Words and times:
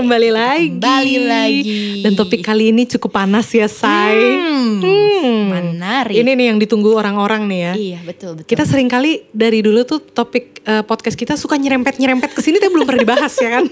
kembali 0.00 0.30
lagi. 0.30 0.66
Kembali 0.72 1.14
lagi. 1.22 1.62
Dan 2.00 2.12
topik 2.14 2.40
kali 2.40 2.68
ini 2.68 2.84
cukup 2.86 3.14
panas 3.14 3.48
ya, 3.50 3.66
Say. 3.66 4.16
Hmm, 4.40 4.80
Hmm. 4.80 5.44
menarik. 5.50 6.16
Ini 6.16 6.30
nih 6.32 6.46
yang 6.48 6.58
ditunggu 6.58 6.90
orang-orang 6.90 7.44
nih 7.44 7.60
ya. 7.60 7.72
Iya 7.76 7.98
betul 8.02 8.30
betul. 8.34 8.48
Kita 8.48 8.64
sering 8.64 8.88
kali 8.88 9.28
dari 9.30 9.60
dulu 9.60 9.84
tuh 9.84 10.00
topik 10.00 10.60
eh, 10.62 10.80
podcast 10.80 11.14
kita 11.14 11.36
suka 11.36 11.54
nyerempet-nyerempet 11.54 12.32
ke 12.32 12.40
sini 12.40 12.56
tapi 12.56 12.72
belum 12.72 12.84
pernah 12.84 13.02
dibahas 13.02 13.34
ya 13.34 13.50
kan. 13.54 13.64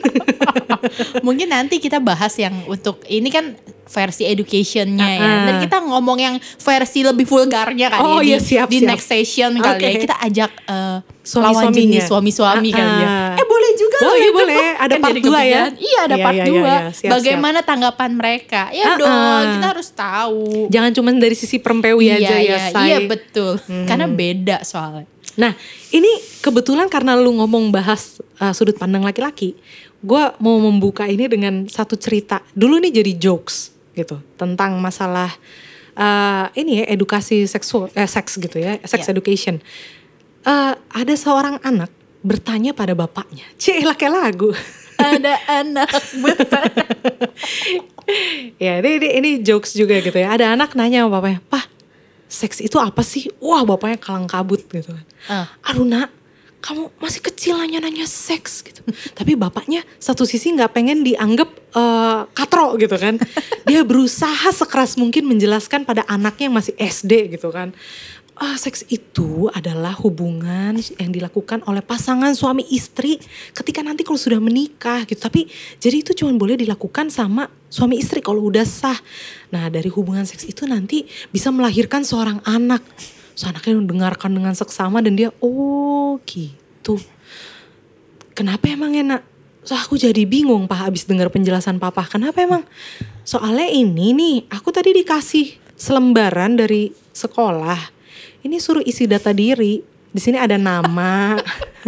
Mungkin 1.26 1.48
nanti 1.48 1.78
kita 1.78 1.98
bahas 1.98 2.36
yang 2.36 2.52
untuk 2.66 3.00
ini 3.06 3.28
kan 3.28 3.56
versi 3.88 4.22
educationnya 4.22 5.08
ya. 5.08 5.18
Ah, 5.18 5.32
ah. 5.32 5.44
Dan 5.48 5.54
kita 5.62 5.76
ngomong 5.80 6.18
yang 6.18 6.34
versi 6.58 7.00
lebih 7.00 7.24
vulgarnya 7.24 7.88
kali 7.88 8.02
Oh, 8.02 8.20
ya. 8.20 8.36
iya, 8.36 8.38
siap, 8.38 8.68
di 8.68 8.84
siap. 8.84 8.88
next 8.92 9.06
session 9.08 9.56
kali 9.56 9.80
ya. 9.80 9.88
Oke. 9.88 10.02
Kita 10.04 10.16
ajak 10.20 10.50
eh, 10.68 10.98
Suami-suaminya. 11.28 12.00
suami-suami 12.02 12.68
kali 12.70 12.94
ya. 12.98 13.36
Eh 13.36 13.46
boleh 13.46 13.70
juga 13.74 13.96
loh 13.98 14.04
Boleh, 14.08 14.24
itu. 14.24 14.34
boleh. 14.34 14.56
Ada 14.74 14.88
Kan 14.88 15.00
part 15.00 15.10
jadi 15.10 15.20
dua 15.20 15.30
ya. 15.30 15.38
kepikiran. 15.38 15.72
Iya 15.78 15.98
ada 16.00 16.16
Iya, 16.16 16.24
part 16.24 16.34
iya, 16.34 16.44
2. 16.44 16.48
iya, 16.48 16.58
iya. 16.58 16.76
Siap, 16.90 17.10
Bagaimana 17.12 17.58
tanggapan 17.60 18.10
mereka? 18.14 18.62
Ya 18.70 18.84
Ah, 18.84 18.96
dong 18.96 19.44
kita 19.52 19.66
harus 19.68 19.88
tahu. 19.90 20.42
Jangan 20.68 20.90
cuma 20.90 21.10
dari 21.12 21.34
sisi 21.34 21.56
perempewi 21.56 22.06
aja 22.08 22.32
ya, 22.32 22.38
iya, 22.38 22.56
Say. 22.70 22.84
iya 22.86 22.98
betul. 23.02 23.60
Karena 23.84 24.06
beda 24.06 24.62
soalnya. 24.62 25.04
Nah, 25.34 25.54
ini 25.90 26.10
kebetulan 26.38 26.88
karena 26.88 27.14
lu 27.14 27.30
ngomong 27.32 27.70
bahas 27.70 28.18
uh, 28.36 28.50
sudut 28.50 28.74
pandang 28.74 29.00
laki-laki, 29.00 29.54
gue 30.00 30.22
mau 30.36 30.58
membuka 30.58 31.04
ini 31.04 31.26
dengan 31.26 31.66
satu 31.66 31.94
cerita. 31.94 32.42
Dulu 32.52 32.80
nih 32.80 32.90
jadi 32.92 33.12
jokes 33.14 33.70
gitu 33.92 34.18
tentang 34.34 34.78
masalah 34.78 35.30
uh, 35.94 36.46
ini 36.54 36.82
ya 36.82 36.90
edukasi 36.90 37.44
seksual, 37.44 37.90
eh, 37.92 38.06
seks 38.06 38.34
gitu 38.36 38.58
ya, 38.58 38.78
sex 38.82 39.04
Iya. 39.04 39.10
education. 39.12 39.62
Uh, 40.46 40.74
ada 40.94 41.14
seorang 41.18 41.58
anak 41.66 41.90
bertanya 42.22 42.74
pada 42.74 42.94
bapaknya, 42.94 43.46
cih 43.60 43.82
kayak 43.82 44.12
lagu. 44.12 44.50
ada 44.98 45.38
anak 45.46 45.94
bertanya. 46.18 46.86
ya 48.64 48.82
ini, 48.82 48.90
ini 48.98 49.08
ini 49.22 49.30
jokes 49.42 49.78
juga 49.78 49.98
gitu 50.02 50.18
ya. 50.18 50.34
Ada 50.34 50.58
anak 50.58 50.74
nanya 50.74 51.06
sama 51.06 51.22
bapaknya, 51.22 51.40
Pak, 51.46 51.66
seks 52.26 52.58
itu 52.58 52.76
apa 52.82 53.06
sih? 53.06 53.30
Wah 53.38 53.62
bapaknya 53.62 53.98
kalang 54.02 54.26
kabut 54.26 54.66
gitu 54.66 54.90
kan. 54.90 55.06
Aduh 55.62 55.86
nak, 55.86 56.10
kamu 56.58 56.90
masih 56.98 57.22
kecil 57.22 57.54
nanya-nanya 57.54 58.04
seks 58.04 58.66
gitu. 58.66 58.82
Tapi 59.14 59.38
bapaknya 59.38 59.86
satu 60.02 60.26
sisi 60.26 60.50
nggak 60.50 60.74
pengen 60.74 61.06
dianggap 61.06 61.48
eh, 61.54 62.20
katro 62.34 62.74
gitu 62.76 62.98
kan. 62.98 63.16
Dia 63.68 63.86
berusaha 63.86 64.50
sekeras 64.50 64.98
mungkin 64.98 65.30
menjelaskan 65.30 65.86
pada 65.86 66.02
anaknya 66.10 66.50
yang 66.50 66.56
masih 66.58 66.74
SD 66.74 67.38
gitu 67.38 67.54
kan. 67.54 67.70
Ah, 68.38 68.54
seks 68.54 68.86
itu 68.86 69.50
adalah 69.50 69.98
hubungan 69.98 70.78
yang 70.78 71.10
dilakukan 71.10 71.58
oleh 71.66 71.82
pasangan 71.82 72.30
suami 72.38 72.62
istri 72.70 73.18
ketika 73.50 73.82
nanti 73.82 74.06
kalau 74.06 74.14
sudah 74.14 74.38
menikah 74.38 75.02
gitu. 75.10 75.18
Tapi 75.18 75.50
jadi 75.82 76.06
itu 76.06 76.14
cuma 76.14 76.30
boleh 76.38 76.54
dilakukan 76.54 77.10
sama 77.10 77.50
suami 77.66 77.98
istri 77.98 78.22
kalau 78.22 78.46
udah 78.46 78.62
sah. 78.62 78.94
Nah 79.50 79.66
dari 79.66 79.90
hubungan 79.90 80.22
seks 80.22 80.46
itu 80.46 80.70
nanti 80.70 81.02
bisa 81.34 81.50
melahirkan 81.50 82.06
seorang 82.06 82.38
anak. 82.46 82.86
So 83.34 83.50
anaknya 83.50 83.74
mendengarkan 83.74 84.30
dengan 84.30 84.54
seksama 84.54 85.02
dan 85.02 85.18
dia 85.18 85.34
oh 85.42 86.22
gitu. 86.22 86.94
Kenapa 88.38 88.70
emang 88.70 88.94
enak? 88.94 89.26
So 89.66 89.74
aku 89.74 89.98
jadi 89.98 90.22
bingung 90.30 90.70
pak 90.70 90.86
habis 90.86 91.10
dengar 91.10 91.26
penjelasan 91.34 91.82
papa. 91.82 92.06
Kenapa 92.06 92.38
emang? 92.38 92.62
Soalnya 93.26 93.66
ini 93.66 94.14
nih 94.14 94.36
aku 94.46 94.70
tadi 94.70 94.94
dikasih 94.94 95.58
selembaran 95.74 96.54
dari 96.54 96.94
sekolah. 97.10 97.97
Ini 98.40 98.56
suruh 98.58 98.82
isi 98.82 99.04
data 99.04 99.30
diri. 99.30 99.82
Di 100.08 100.18
sini 100.18 100.36
ada 100.36 100.56
nama, 100.56 101.36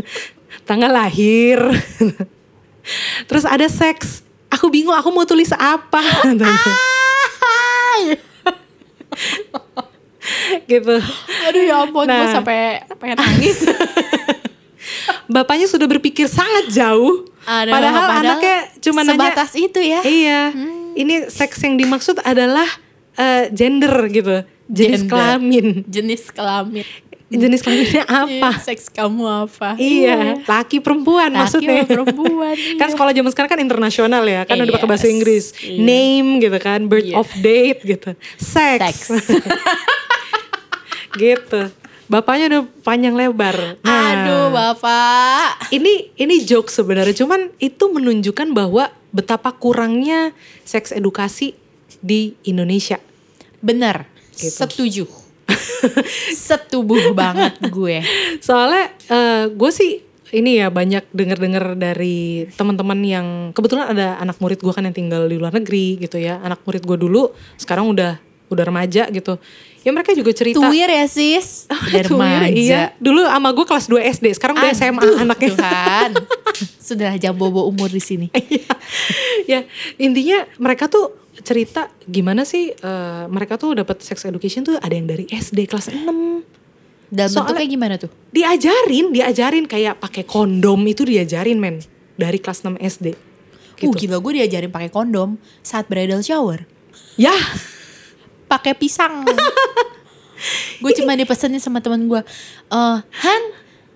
tanggal 0.69 0.93
lahir, 0.93 1.57
terus 3.29 3.45
ada 3.45 3.65
seks. 3.65 4.21
Aku 4.51 4.69
bingung 4.69 4.93
aku 4.93 5.09
mau 5.09 5.25
tulis 5.25 5.49
apa. 5.53 6.03
gitu. 10.69 10.97
Aduh 11.49 11.63
ya 11.65 11.75
ampun, 11.81 12.05
gue 12.05 12.13
Nah. 12.13 12.33
sampai 12.35 12.83
pengen 12.99 13.17
nangis. 13.19 13.65
Bapaknya 15.31 15.71
sudah 15.71 15.87
berpikir 15.87 16.27
sangat 16.27 16.69
jauh. 16.69 17.25
Aduh, 17.47 17.73
padahal, 17.73 18.07
anaknya 18.21 18.57
cuma 18.83 19.01
nanya. 19.01 19.15
sebatas 19.17 19.51
itu 19.55 19.81
ya. 19.81 20.01
Iya. 20.03 20.41
Ini 20.93 21.31
seks 21.31 21.63
yang 21.63 21.79
dimaksud 21.79 22.19
adalah 22.21 22.67
eh, 23.15 23.49
gender 23.55 23.95
gitu. 24.11 24.43
Jenis 24.71 25.03
Gender. 25.03 25.11
kelamin. 25.11 25.67
Jenis 25.85 26.23
kelamin. 26.31 26.87
Jenis 27.29 27.63
kelaminnya 27.63 28.03
apa? 28.23 28.51
Iya, 28.55 28.59
Seks 28.59 28.87
kamu 28.87 29.23
apa? 29.23 29.75
Iya, 29.75 30.43
laki 30.43 30.79
perempuan 30.79 31.31
Laki 31.31 31.63
maksudnya. 31.63 31.87
perempuan, 31.87 32.55
kan 32.81 32.87
iya. 32.87 32.95
sekolah 32.95 33.13
zaman 33.13 33.31
sekarang 33.31 33.51
kan 33.51 33.61
internasional 33.61 34.23
ya, 34.25 34.43
kan 34.43 34.59
udah 34.59 34.75
pakai 34.75 34.89
bahasa 34.89 35.07
Yes, 35.07 35.15
Inggris. 35.15 35.45
iya. 35.63 35.79
Name 35.79 36.43
gitu 36.43 36.59
kan, 36.59 36.87
birth 36.87 37.07
Iya. 37.07 37.15
of 37.15 37.31
date 37.39 37.81
gitu. 37.85 38.11
Sex. 38.35 38.83
Seks. 39.07 39.31
gitu. 41.23 41.61
Bapaknya 42.07 42.51
udah 42.51 42.63
panjang 42.83 43.15
lebar. 43.15 43.79
Nah, 43.87 44.27
Aduh 44.27 44.51
bapak. 44.51 45.71
ini 45.71 46.11
ini 46.19 46.43
joke 46.43 46.67
sebenarnya 46.67 47.15
cuman 47.15 47.55
itu 47.57 47.87
menunjukkan 47.87 48.51
bahwa 48.51 48.91
betapa 49.11 49.55
kurangnya 49.55 50.35
seks 50.63 50.91
edukasi 50.91 51.55
di 52.03 52.35
Indonesia. 52.43 52.99
Bener. 53.63 54.11
Gitu. 54.41 54.57
Setuju. 54.57 55.05
Setubuh 56.49 57.13
banget 57.13 57.61
gue. 57.69 58.01
Soalnya 58.41 58.95
gue 59.53 59.71
sih 59.75 60.01
ini 60.31 60.63
ya 60.63 60.71
banyak 60.71 61.11
denger-dengar 61.11 61.75
dari 61.75 62.47
teman-teman 62.55 62.99
yang 63.03 63.27
kebetulan 63.51 63.91
ada 63.91 64.15
anak 64.23 64.39
murid 64.39 64.63
gue 64.63 64.71
kan 64.71 64.87
yang 64.87 64.95
tinggal 64.95 65.27
di 65.27 65.37
luar 65.37 65.51
negeri 65.55 65.99
gitu 65.99 66.17
ya. 66.23 66.39
Anak 66.41 66.63
murid 66.63 66.87
gue 66.87 66.99
dulu 66.99 67.35
sekarang 67.59 67.91
udah 67.91 68.23
udah 68.51 68.65
remaja 68.67 69.07
gitu. 69.11 69.39
Ya 69.81 69.91
mereka 69.97 70.13
juga 70.13 70.31
cerita. 70.37 70.61
Tuwir 70.61 70.91
ya 70.91 71.07
sis. 71.09 71.71
Remaja. 72.07 72.53
Iya. 72.53 72.83
Dulu 73.01 73.25
sama 73.25 73.49
gue 73.55 73.65
kelas 73.65 73.87
2 73.89 74.13
SD, 74.21 74.27
sekarang 74.37 74.61
udah 74.61 74.71
SMA 74.77 75.01
Aduh, 75.01 75.17
anaknya. 75.25 75.51
Tuhan. 75.57 76.11
Sudah 76.91 77.13
jam 77.17 77.33
bobo 77.33 77.65
umur 77.65 77.89
di 77.89 78.03
sini. 78.03 78.29
Iya. 78.35 78.75
ya 79.49 79.61
intinya 79.97 80.45
mereka 80.61 80.91
tuh 80.91 81.15
cerita 81.41 81.89
gimana 82.03 82.43
sih 82.43 82.71
eh, 82.71 83.25
mereka 83.27 83.57
tuh 83.57 83.75
dapat 83.75 84.01
sex 84.01 84.23
education 84.23 84.63
tuh 84.63 84.77
ada 84.77 84.93
yang 84.93 85.05
dari 85.05 85.25
SD 85.27 85.65
kelas 85.65 85.89
6 85.89 86.07
Dan 87.11 87.27
Soalnya- 87.27 87.51
bentuknya 87.51 87.67
gimana 87.69 87.95
tuh? 87.97 88.11
diajarin 88.31 89.11
diajarin 89.11 89.67
kayak 89.67 89.99
pakai 89.99 90.23
kondom 90.23 90.79
itu 90.85 91.03
diajarin 91.03 91.59
men 91.59 91.83
dari 92.15 92.39
kelas 92.39 92.63
6 92.63 92.79
SD 92.79 93.07
Uh 93.81 93.89
gitu. 93.89 94.07
gila 94.07 94.21
gue 94.21 94.33
diajarin 94.37 94.69
pakai 94.69 94.89
kondom 94.89 95.35
saat 95.61 95.89
bridal 95.89 96.21
shower. 96.21 96.69
ya 97.17 97.33
pakai 98.45 98.77
pisang. 98.77 99.25
gue 100.83 100.93
cuma 100.95 101.13
dipesenin 101.13 101.57
sama 101.59 101.81
teman 101.81 102.05
gue, 102.05 102.21
eh 102.69 102.99
Han 103.01 103.43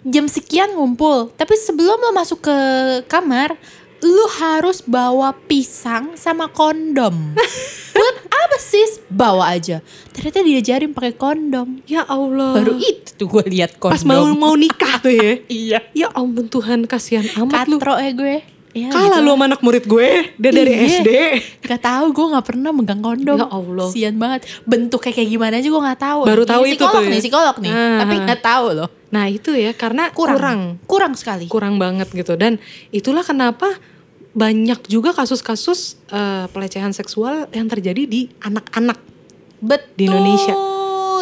jam 0.05 0.25
sekian 0.25 0.73
ngumpul, 0.73 1.33
tapi 1.33 1.53
sebelum 1.55 1.97
lo 1.97 2.13
masuk 2.13 2.45
ke 2.45 2.57
kamar, 3.05 3.57
lu 4.05 4.27
harus 4.31 4.85
bawa 4.85 5.33
pisang 5.43 6.13
sama 6.15 6.45
kondom. 6.47 7.33
Buat 7.95 8.17
apa 8.27 8.57
sis? 8.59 9.01
Bawa 9.07 9.49
aja. 9.51 9.81
Ternyata 10.11 10.43
diajarin 10.43 10.93
pakai 10.93 11.15
kondom. 11.15 11.81
ya 11.85 12.05
Allah 12.05 12.53
Baru 12.53 12.77
itu 12.77 13.17
tuh 13.17 13.27
gue 13.27 13.45
lihat 13.49 13.79
kondom. 13.79 13.95
pas 13.95 14.05
mau 14.05 14.29
mau 14.31 14.55
nikah 14.55 15.01
tuh 15.01 15.09
ya 15.09 15.33
iya. 15.49 15.79
ya 15.93 16.13
ampun 16.13 16.45
Tuhan 16.45 16.85
kasihan 16.85 17.25
amat 17.39 17.65
lu 17.65 17.79
Katro 17.79 17.97
ya 17.97 18.13
gue. 18.13 18.37
Ya, 18.75 18.91
kalah 18.91 19.23
gitu 19.23 19.25
lu 19.25 19.31
sama 19.33 19.45
anak 19.47 19.61
murid 19.63 19.85
gue 19.87 20.09
dia 20.35 20.51
dari 20.51 20.73
Iya. 20.75 20.87
SD 20.99 21.11
Gak 21.63 21.79
tahu 21.81 22.11
gue 22.11 22.27
gak 22.29 22.43
pernah 22.45 22.71
megang 22.71 22.99
kondom 23.01 23.39
Ya 23.39 23.47
Allah. 23.47 23.87
Sian 23.89 24.19
banget 24.19 24.51
Bentuknya 24.65 25.15
kayak 25.15 25.31
gimana 25.31 25.55
aja 25.55 25.69
gue 25.71 25.83
gak 25.87 26.01
tahu 26.03 26.21
Baru 26.27 26.43
tahu 26.43 26.63
itu 26.67 26.75
psikolog 26.77 26.91
tuh 26.93 27.01
ya. 27.01 27.09
nih 27.09 27.21
psikolog 27.23 27.57
nih 27.57 27.71
Ah. 27.71 27.99
Tapi 28.03 28.15
gak 28.21 28.43
tahu 28.43 28.67
loh 28.75 28.91
nah 29.09 29.31
itu 29.31 29.55
ya 29.55 29.71
karena 29.73 30.11
kurang. 30.11 30.35
kurang 30.35 30.61
Kurang 30.85 31.15
sekali 31.15 31.47
kurang 31.47 31.79
banget 31.79 32.11
gitu 32.11 32.35
dan 32.35 32.59
itulah 32.91 33.23
kenapa 33.23 33.71
banyak 34.35 34.87
juga 34.87 35.11
kasus-kasus 35.11 35.97
eh, 36.09 36.47
pelecehan 36.49 36.91
seksual 36.91 37.47
yang 37.51 37.67
terjadi 37.67 38.05
di 38.05 38.29
anak-anak 38.41 38.99
Betul 39.57 39.95
Di 39.97 40.05
Indonesia. 40.05 40.55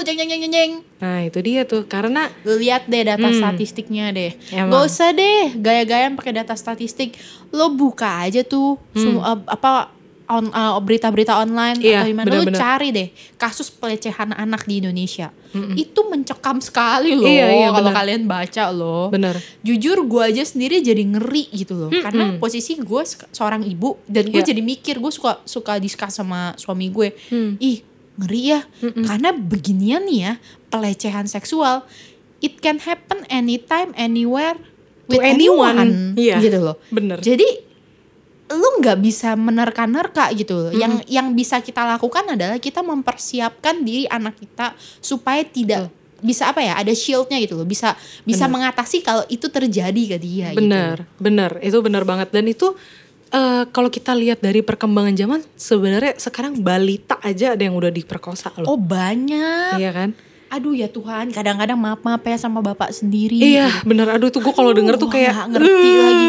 Jeng 0.02 0.18
jeng 0.18 0.28
jeng 0.28 0.42
jeng 0.42 0.50
jeng 0.50 0.72
nah 0.98 1.22
itu 1.22 1.38
dia 1.38 1.62
tuh 1.62 1.86
karena 1.86 2.26
Lu 2.42 2.58
lihat 2.58 2.86
deh 2.86 3.06
data 3.06 3.22
Hmm. 3.22 3.38
statistiknya 3.38 4.10
deh 4.10 4.34
Emang. 4.50 4.74
Gak 4.74 4.82
usah 4.84 5.08
deh 5.10 5.54
gaya-gayaan 5.54 6.18
pakai 6.18 6.34
data 6.34 6.54
statistik 6.54 7.14
Lo 7.50 7.70
buka 7.70 8.18
aja 8.18 8.42
tuh 8.42 8.82
Hmm. 8.90 8.98
sem- 8.98 9.22
uh, 9.22 9.38
apa 9.46 9.94
on, 10.24 10.48
uh, 10.48 10.78
berita-berita 10.78 11.34
online 11.36 11.76
Iya, 11.76 12.00
atau 12.00 12.08
gimana 12.08 12.26
Lo 12.26 12.32
bener-bener. 12.38 12.58
cari 12.58 12.88
deh 12.90 13.08
kasus 13.34 13.68
pelecehan 13.68 14.30
anak 14.30 14.64
di 14.64 14.78
Indonesia 14.78 15.30
Itu 15.74 16.06
mencekam 16.06 16.58
sekali 16.58 17.12
loh 17.12 17.24
Iya, 17.24 17.46
iya, 17.46 17.68
Kalau 17.68 17.84
bener. 17.84 17.94
kalian 17.94 18.22
baca 18.24 18.64
loh 18.68 19.06
bener 19.08 19.34
jujur 19.60 20.00
gue 20.02 20.22
aja 20.24 20.42
sendiri 20.42 20.80
jadi 20.80 21.02
ngeri 21.02 21.52
gitu 21.52 21.76
loh 21.76 21.90
karena 21.92 22.36
posisi 22.36 22.74
gue 22.74 23.02
se- 23.02 23.28
seorang 23.28 23.60
ibu 23.62 24.00
dan 24.04 24.26
gue 24.26 24.38
Iya. 24.38 24.48
jadi 24.48 24.60
mikir 24.60 24.96
gue 24.96 25.10
suka 25.10 25.40
suka 25.42 25.76
diskus 25.76 26.12
sama 26.12 26.56
suami 26.56 26.88
gue 26.88 27.12
Hmm. 27.28 27.56
ih 27.58 27.84
ngeri 28.14 28.42
ya 28.46 28.60
karena 29.02 29.32
beginian 29.32 30.02
nih 30.02 30.20
ya 30.22 30.32
pelecehan 30.68 31.24
seksual 31.26 31.84
it 32.38 32.58
can 32.58 32.76
happen 32.78 33.22
anytime 33.28 33.92
anywhere 33.94 34.56
To 35.04 35.14
with 35.14 35.22
anyone. 35.22 36.12
Iya. 36.14 36.36
gitu 36.38 36.58
loh 36.62 36.76
bener 36.88 37.20
jadi 37.20 37.44
lu 38.52 38.68
nggak 38.80 38.98
bisa 39.00 39.34
menerka-nerka 39.34 40.28
gitu 40.36 40.54
loh. 40.54 40.70
Mm-mm. 40.70 40.80
Yang 40.80 40.92
yang 41.08 41.28
bisa 41.32 41.58
kita 41.58 41.82
lakukan 41.84 42.24
adalah 42.28 42.60
kita 42.60 42.84
mempersiapkan 42.84 43.82
diri 43.82 44.04
anak 44.06 44.36
kita 44.38 44.76
supaya 45.00 45.42
tidak 45.42 45.88
bisa 46.22 46.54
apa 46.54 46.62
ya 46.62 46.78
ada 46.78 46.94
shieldnya 46.94 47.34
gitu 47.42 47.58
loh 47.58 47.66
bisa 47.66 47.98
bisa 48.22 48.46
Benar. 48.46 48.70
mengatasi 48.70 49.02
kalau 49.02 49.26
itu 49.26 49.50
terjadi 49.50 50.02
ke 50.14 50.16
dia 50.22 50.54
Benar, 50.54 51.02
benar. 51.18 51.58
Itu 51.58 51.82
benar 51.82 52.06
banget. 52.06 52.30
Dan 52.30 52.46
itu 52.46 52.78
eh, 53.34 53.66
kalau 53.74 53.90
kita 53.90 54.14
lihat 54.14 54.38
dari 54.38 54.62
perkembangan 54.62 55.18
zaman, 55.18 55.40
sebenarnya 55.58 56.14
sekarang 56.22 56.62
balita 56.62 57.18
aja 57.26 57.58
ada 57.58 57.62
yang 57.66 57.74
udah 57.74 57.90
diperkosa 57.90 58.54
gitu. 58.54 58.62
loh. 58.62 58.76
oh 58.76 58.78
banyak 58.78 59.82
Iya 59.82 59.90
kan? 59.90 60.10
Aduh 60.52 60.70
ya 60.70 60.84
Tuhan 60.86 61.30
kadang-kadang 61.30 61.74
maaf 61.74 62.00
maaf 62.00 62.20
ya 62.20 62.36
sama 62.36 62.60
bapak 62.60 62.92
sendiri 62.92 63.40
Iya, 63.40 63.72
benar. 63.82 64.12
Aduh, 64.12 64.28
tuh 64.28 64.38
gue 64.38 64.52
kalau 64.52 64.70
denger 64.70 64.94
tuh 64.94 65.08
kayak 65.08 65.32
nggak 65.32 65.48
ngerti 65.50 65.90
lagi. 65.96 66.26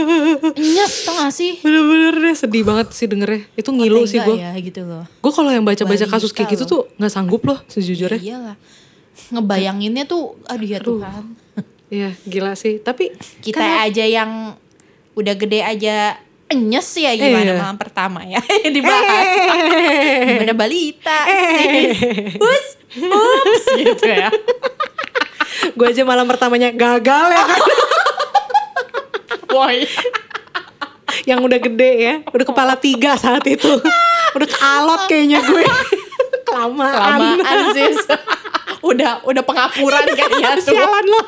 nyes 0.56 0.94
tau 1.04 1.14
gak 1.18 1.30
sih 1.30 1.60
Bener-bener 1.60 2.16
deh 2.18 2.32
sedih 2.34 2.64
banget 2.64 2.88
sih 2.92 3.04
dengernya. 3.04 3.44
Itu 3.54 3.70
ngilu 3.70 4.04
sih 4.04 4.18
gue. 4.18 4.36
ya 4.38 4.56
gitu 4.56 4.82
loh 4.82 5.04
Gue 5.18 5.30
kalau 5.30 5.50
yang 5.50 5.62
baca-baca 5.62 6.08
kasus 6.08 6.32
kayak 6.32 6.50
gitu 6.50 6.64
loh. 6.64 6.72
tuh 6.72 6.82
nggak 6.96 7.12
sanggup 7.12 7.44
loh 7.44 7.60
sejujurnya. 7.68 8.16
iyalah 8.18 8.56
ngebayanginnya 9.30 10.04
tuh 10.04 10.40
aduh 10.46 10.66
ya 10.66 10.80
Aduh. 10.80 10.98
Tuhan 10.98 11.24
Iya, 11.90 12.10
gila 12.24 12.56
sih. 12.56 12.80
Tapi 12.80 13.12
kita 13.40 13.60
kan- 13.60 13.86
aja 13.86 14.02
yang 14.02 14.56
udah 15.14 15.36
gede 15.36 15.60
aja 15.60 16.18
nyes 16.50 16.86
ya 16.96 17.12
gimana 17.14 17.50
Iya. 17.50 17.60
malam 17.60 17.78
pertama 17.78 18.22
ya 18.24 18.38
dibahas 18.76 19.28
gimana 20.24 20.54
balita 20.54 21.20
sis 21.26 21.98
Hus, 22.36 22.66
ups 22.98 23.66
gitu 23.74 24.06
ya 24.06 24.30
gue 25.74 25.88
aja 25.88 26.04
malam 26.04 26.26
pertamanya 26.28 26.70
gagal 26.74 27.26
ya 27.32 27.44
kan. 27.46 27.62
boy 29.48 29.86
yang 31.24 31.40
udah 31.40 31.62
gede 31.62 31.92
ya, 32.04 32.16
udah 32.26 32.46
kepala 32.46 32.74
tiga 32.76 33.14
saat 33.16 33.46
itu. 33.46 33.70
udah 34.34 34.48
kealot 34.50 35.02
kayaknya 35.06 35.40
gue. 35.46 35.62
Kelamaan. 36.44 37.38
lamaan 37.38 37.60
sis 37.72 38.02
udah 38.84 39.22
udah 39.24 39.44
pengapuran 39.46 40.04
kayaknya 40.10 40.58
tuh 40.60 40.74
Sialan 40.74 41.06
lo. 41.06 41.22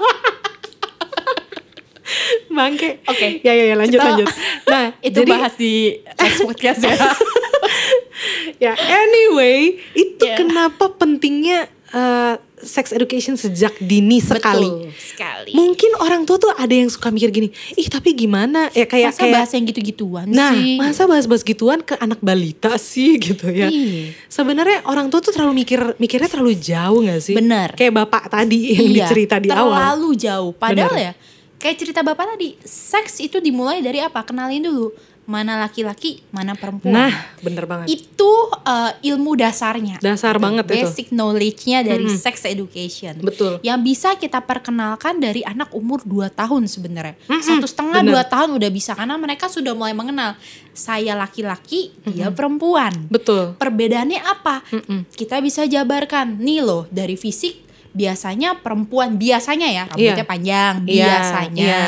Bangke. 2.49 3.01
Oke. 3.07 3.39
Ya 3.45 3.53
ya 3.53 3.71
ya 3.71 3.75
lanjut 3.77 3.99
Kita- 3.99 4.09
lanjut. 4.09 4.27
Nah, 4.67 4.85
itu 4.99 5.17
jadi 5.21 5.31
bahas 5.31 5.53
di 5.55 5.73
next 6.01 6.39
podcast 6.43 6.79
ya 6.81 6.95
ya 8.63 8.73
anyway, 8.75 9.77
itu 9.91 10.21
Ya. 10.21 10.35
kenapa 10.35 10.89
pentingnya 10.91 11.65
eh, 11.87 12.35
sex 12.57 12.89
education 12.89 13.35
sejak 13.35 13.75
dini 13.77 14.17
sekali. 14.17 14.65
Betul 14.65 14.89
sekali 14.95 15.51
Mungkin 15.53 15.91
orang 15.97 16.23
tua 16.23 16.35
tuh 16.35 16.49
ada 16.51 16.71
yang 16.71 16.87
suka 16.87 17.07
mikir 17.07 17.29
gini, 17.29 17.47
ih 17.71 17.85
tapi 17.85 18.11
gimana 18.11 18.71
ya 18.71 18.83
kayak 18.83 19.11
masa 19.11 19.21
kayak 19.21 19.33
bahas 19.35 19.51
yang 19.51 19.63
gitu-gituan 19.65 20.25
Nah, 20.25 20.49
sih 20.49 20.75
masa 20.75 21.03
bahas-bahas 21.03 21.43
gituan 21.43 21.79
ke 21.79 21.93
anak 21.95 22.17
balita 22.19 22.73
sih 22.75 23.19
gitu 23.21 23.47
ya. 23.47 23.67
Iya. 23.67 24.15
Sebenarnya 24.25 24.81
orang 24.85 25.07
tua 25.07 25.19
tuh 25.19 25.31
terlalu 25.31 25.61
mikir 25.61 25.77
mikirnya 25.95 26.27
terlalu 26.27 26.55
jauh 26.55 26.99
gak 27.01 27.21
sih? 27.21 27.35
Bener. 27.35 27.75
Kayak 27.75 27.93
bapak 27.97 28.23
tadi 28.29 28.59
yang 28.73 28.87
Iya, 28.87 28.95
dicerita 29.03 29.35
di 29.37 29.49
awal. 29.49 29.75
terlalu 29.75 30.09
jauh. 30.17 30.51
Padahal 30.51 30.89
Bener. 30.89 31.05
ya, 31.05 31.13
kayak 31.57 31.75
cerita 31.77 31.99
bapak 32.01 32.25
tadi, 32.33 32.49
seks 32.61 33.19
itu 33.19 33.37
dimulai 33.37 33.79
dari 33.79 33.99
apa? 33.99 34.23
Kenalin 34.23 34.63
dulu 34.63 34.89
mana 35.25 35.57
laki-laki, 35.57 36.21
mana 36.29 36.53
perempuan. 36.53 36.93
Nah, 36.93 37.13
bener 37.41 37.65
banget. 37.65 37.89
itu 37.89 38.31
uh, 38.61 38.93
ilmu 39.01 39.33
dasarnya. 39.33 39.97
Dasar 39.97 40.37
banget 40.37 40.69
itu. 40.69 40.85
Basic 40.85 41.07
knowledge-nya 41.09 41.81
dari 41.81 42.05
Mm-mm. 42.05 42.21
sex 42.21 42.45
education. 42.45 43.17
Betul. 43.25 43.57
Yang 43.65 43.79
bisa 43.81 44.09
kita 44.13 44.45
perkenalkan 44.45 45.17
dari 45.17 45.41
anak 45.41 45.73
umur 45.73 46.05
2 46.05 46.29
tahun 46.29 46.69
sebenarnya. 46.69 47.17
Mm-mm, 47.25 47.41
Satu 47.41 47.65
setengah 47.65 48.05
bener. 48.05 48.13
dua 48.13 48.23
tahun 48.29 48.53
udah 48.53 48.69
bisa 48.69 48.93
karena 48.93 49.17
mereka 49.17 49.49
sudah 49.49 49.73
mulai 49.73 49.97
mengenal 49.97 50.37
saya 50.77 51.17
laki-laki, 51.17 51.89
dia 52.05 52.29
perempuan. 52.29 52.93
Betul. 53.09 53.57
Perbedaannya 53.57 54.21
apa? 54.21 54.61
Mm-mm. 54.69 55.09
Kita 55.09 55.41
bisa 55.41 55.65
jabarkan 55.65 56.37
nih 56.37 56.61
loh 56.61 56.85
dari 56.93 57.17
fisik 57.17 57.64
biasanya 57.95 58.59
perempuan 58.59 59.15
biasanya 59.15 59.67
ya 59.67 59.83
rambutnya 59.87 60.19
Iya. 60.19 60.27
panjang 60.27 60.73
Iya, 60.83 61.05
biasanya 61.07 61.63
iya. 61.63 61.85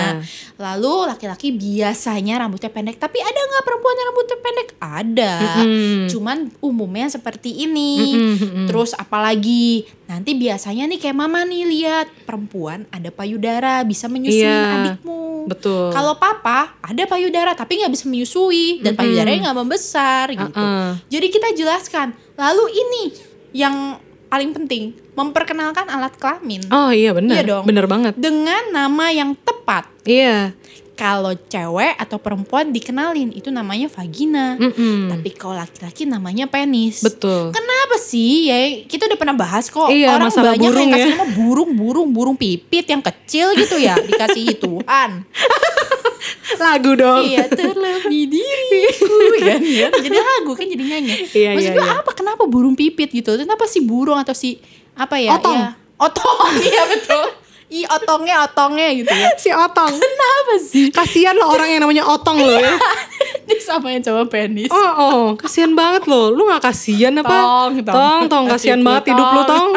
lalu 0.55 1.05
laki-laki 1.05 1.51
biasanya 1.51 2.39
rambutnya 2.39 2.67
pendek 2.67 2.95
tapi 2.95 3.19
ada 3.19 3.35
nggak 3.37 3.61
perempuan 3.61 3.93
yang 3.93 4.07
rambutnya 4.07 4.37
pendek 4.39 4.69
ada 4.79 5.33
Mm-mm. 5.59 6.07
cuman 6.07 6.37
umumnya 6.59 7.07
seperti 7.07 7.51
ini 7.59 8.15
mm-mm. 8.15 8.65
terus 8.65 8.95
apalagi 8.95 9.83
nanti 10.05 10.31
biasanya 10.33 10.87
nih 10.87 10.97
kayak 10.97 11.17
mama 11.17 11.43
nih 11.43 11.67
lihat 11.67 12.07
perempuan 12.23 12.87
ada 12.87 13.11
payudara 13.11 13.83
bisa 13.83 14.07
menyusui 14.07 14.39
Iya, 14.39 14.63
adikmu 14.79 15.45
Betul. 15.45 15.91
kalau 15.91 16.15
papa 16.15 16.79
ada 16.79 17.03
payudara 17.03 17.51
tapi 17.51 17.77
nggak 17.77 17.91
bisa 17.91 18.07
menyusui 18.07 18.79
dan 18.79 18.95
Mm-mm. 18.95 19.01
payudaranya 19.03 19.39
nggak 19.45 19.59
membesar 19.59 20.25
gitu. 20.29 20.55
Uh-uh. 20.55 20.95
Jadi 21.07 21.27
kita 21.27 21.51
jelaskan. 21.53 22.07
Lalu 22.35 22.65
ini 22.71 23.03
yang 23.51 23.97
paling 24.27 24.51
penting 24.51 24.83
memperkenalkan 25.13 25.87
alat 25.87 26.13
kelamin 26.13 26.61
Oh 26.67 26.91
iya 26.91 27.11
bener. 27.11 27.35
Iya 27.35 27.43
dong. 27.45 27.63
Bener 27.63 27.85
banget. 27.85 28.13
dengan 28.13 28.59
nama 28.69 29.09
yang 29.09 29.33
tepat. 29.37 29.87
Iya. 30.03 30.51
Kalau 30.93 31.29
cewek 31.29 31.93
atau 31.93 32.17
perempuan 32.17 32.73
dikenalin 32.73 33.29
itu 33.29 33.47
namanya 33.47 33.85
vagina. 33.87 34.57
Mm-mm. 34.57 35.13
Tapi 35.13 35.29
kalau 35.31 35.53
laki-laki 35.53 36.03
namanya 36.03 36.49
penis. 36.49 37.05
Betul. 37.05 37.53
Kenapa 37.53 37.95
sih? 37.97 38.49
Ya 38.49 38.57
kita 38.81 39.05
udah 39.05 39.13
pernah 39.13 39.37
bahas 39.37 39.69
kok. 39.69 39.87
Iya, 39.87 40.17
Orang 40.17 40.33
banyak 40.33 40.57
burung 40.57 40.81
yang 40.81 40.91
kasih 40.91 41.05
ya. 41.05 41.13
nama 41.13 41.27
burung, 41.31 41.71
burung, 41.71 42.09
burung 42.09 42.35
pipit 42.35 42.89
yang 42.89 42.99
kecil 42.99 43.53
gitu 43.53 43.77
ya 43.77 43.93
dikasih 43.95 44.57
Tuhan. 44.65 45.21
Lagu 46.57 46.91
dong. 46.93 47.21
iya 47.21 47.45
terlebih 47.45 48.23
diriku 48.33 49.15
kan 49.39 49.61
ya 49.61 49.87
jadi 49.91 50.17
lagu 50.17 50.51
kan 50.51 50.65
jadi 50.65 50.83
nyanyi 50.83 51.13
Iya, 51.29 51.49
maksud 51.53 51.71
iya, 51.71 51.77
gue 51.77 51.85
iya. 51.85 51.99
apa 51.99 52.11
kenapa 52.11 52.43
burung 52.45 52.73
pipit 52.73 53.09
gitu 53.09 53.35
kenapa 53.35 53.65
si 53.65 53.79
burung 53.79 54.15
atau 54.15 54.31
si 54.31 54.57
apa 54.93 55.17
ya 55.17 55.35
Otong. 55.35 55.55
ya, 55.55 55.69
otong 55.97 56.37
iya 56.67 56.83
betul 56.87 57.25
i 57.67 57.83
otongnya 57.83 58.47
otongnya 58.47 58.87
gitu 58.95 59.11
ya 59.11 59.27
Si 59.35 59.51
Otong. 59.51 59.91
kenapa 59.91 60.53
sih 60.57 60.87
Kasian 60.87 61.35
loh 61.35 61.51
orang 61.51 61.67
yang 61.67 61.83
namanya 61.83 62.07
Otong 62.07 62.39
loh 62.39 62.55
ya. 62.55 62.71
Dia 63.47 63.59
samain 63.59 63.99
sama 63.99 64.23
penis 64.27 64.69
Oh, 64.69 64.91
oh, 64.97 65.23
kasihan 65.35 65.71
banget 65.73 66.07
loh. 66.07 66.31
Lu 66.31 66.47
gak 66.47 66.71
kasihan 66.71 67.13
apa? 67.19 67.29
Tong, 67.29 67.73
tong. 67.83 67.95
tong, 67.95 68.21
tong, 68.27 68.45
kasihan 68.51 68.79
banget 68.79 69.11
hidup 69.11 69.27
lu, 69.33 69.41
Tong. 69.43 69.47
tong. 69.47 69.71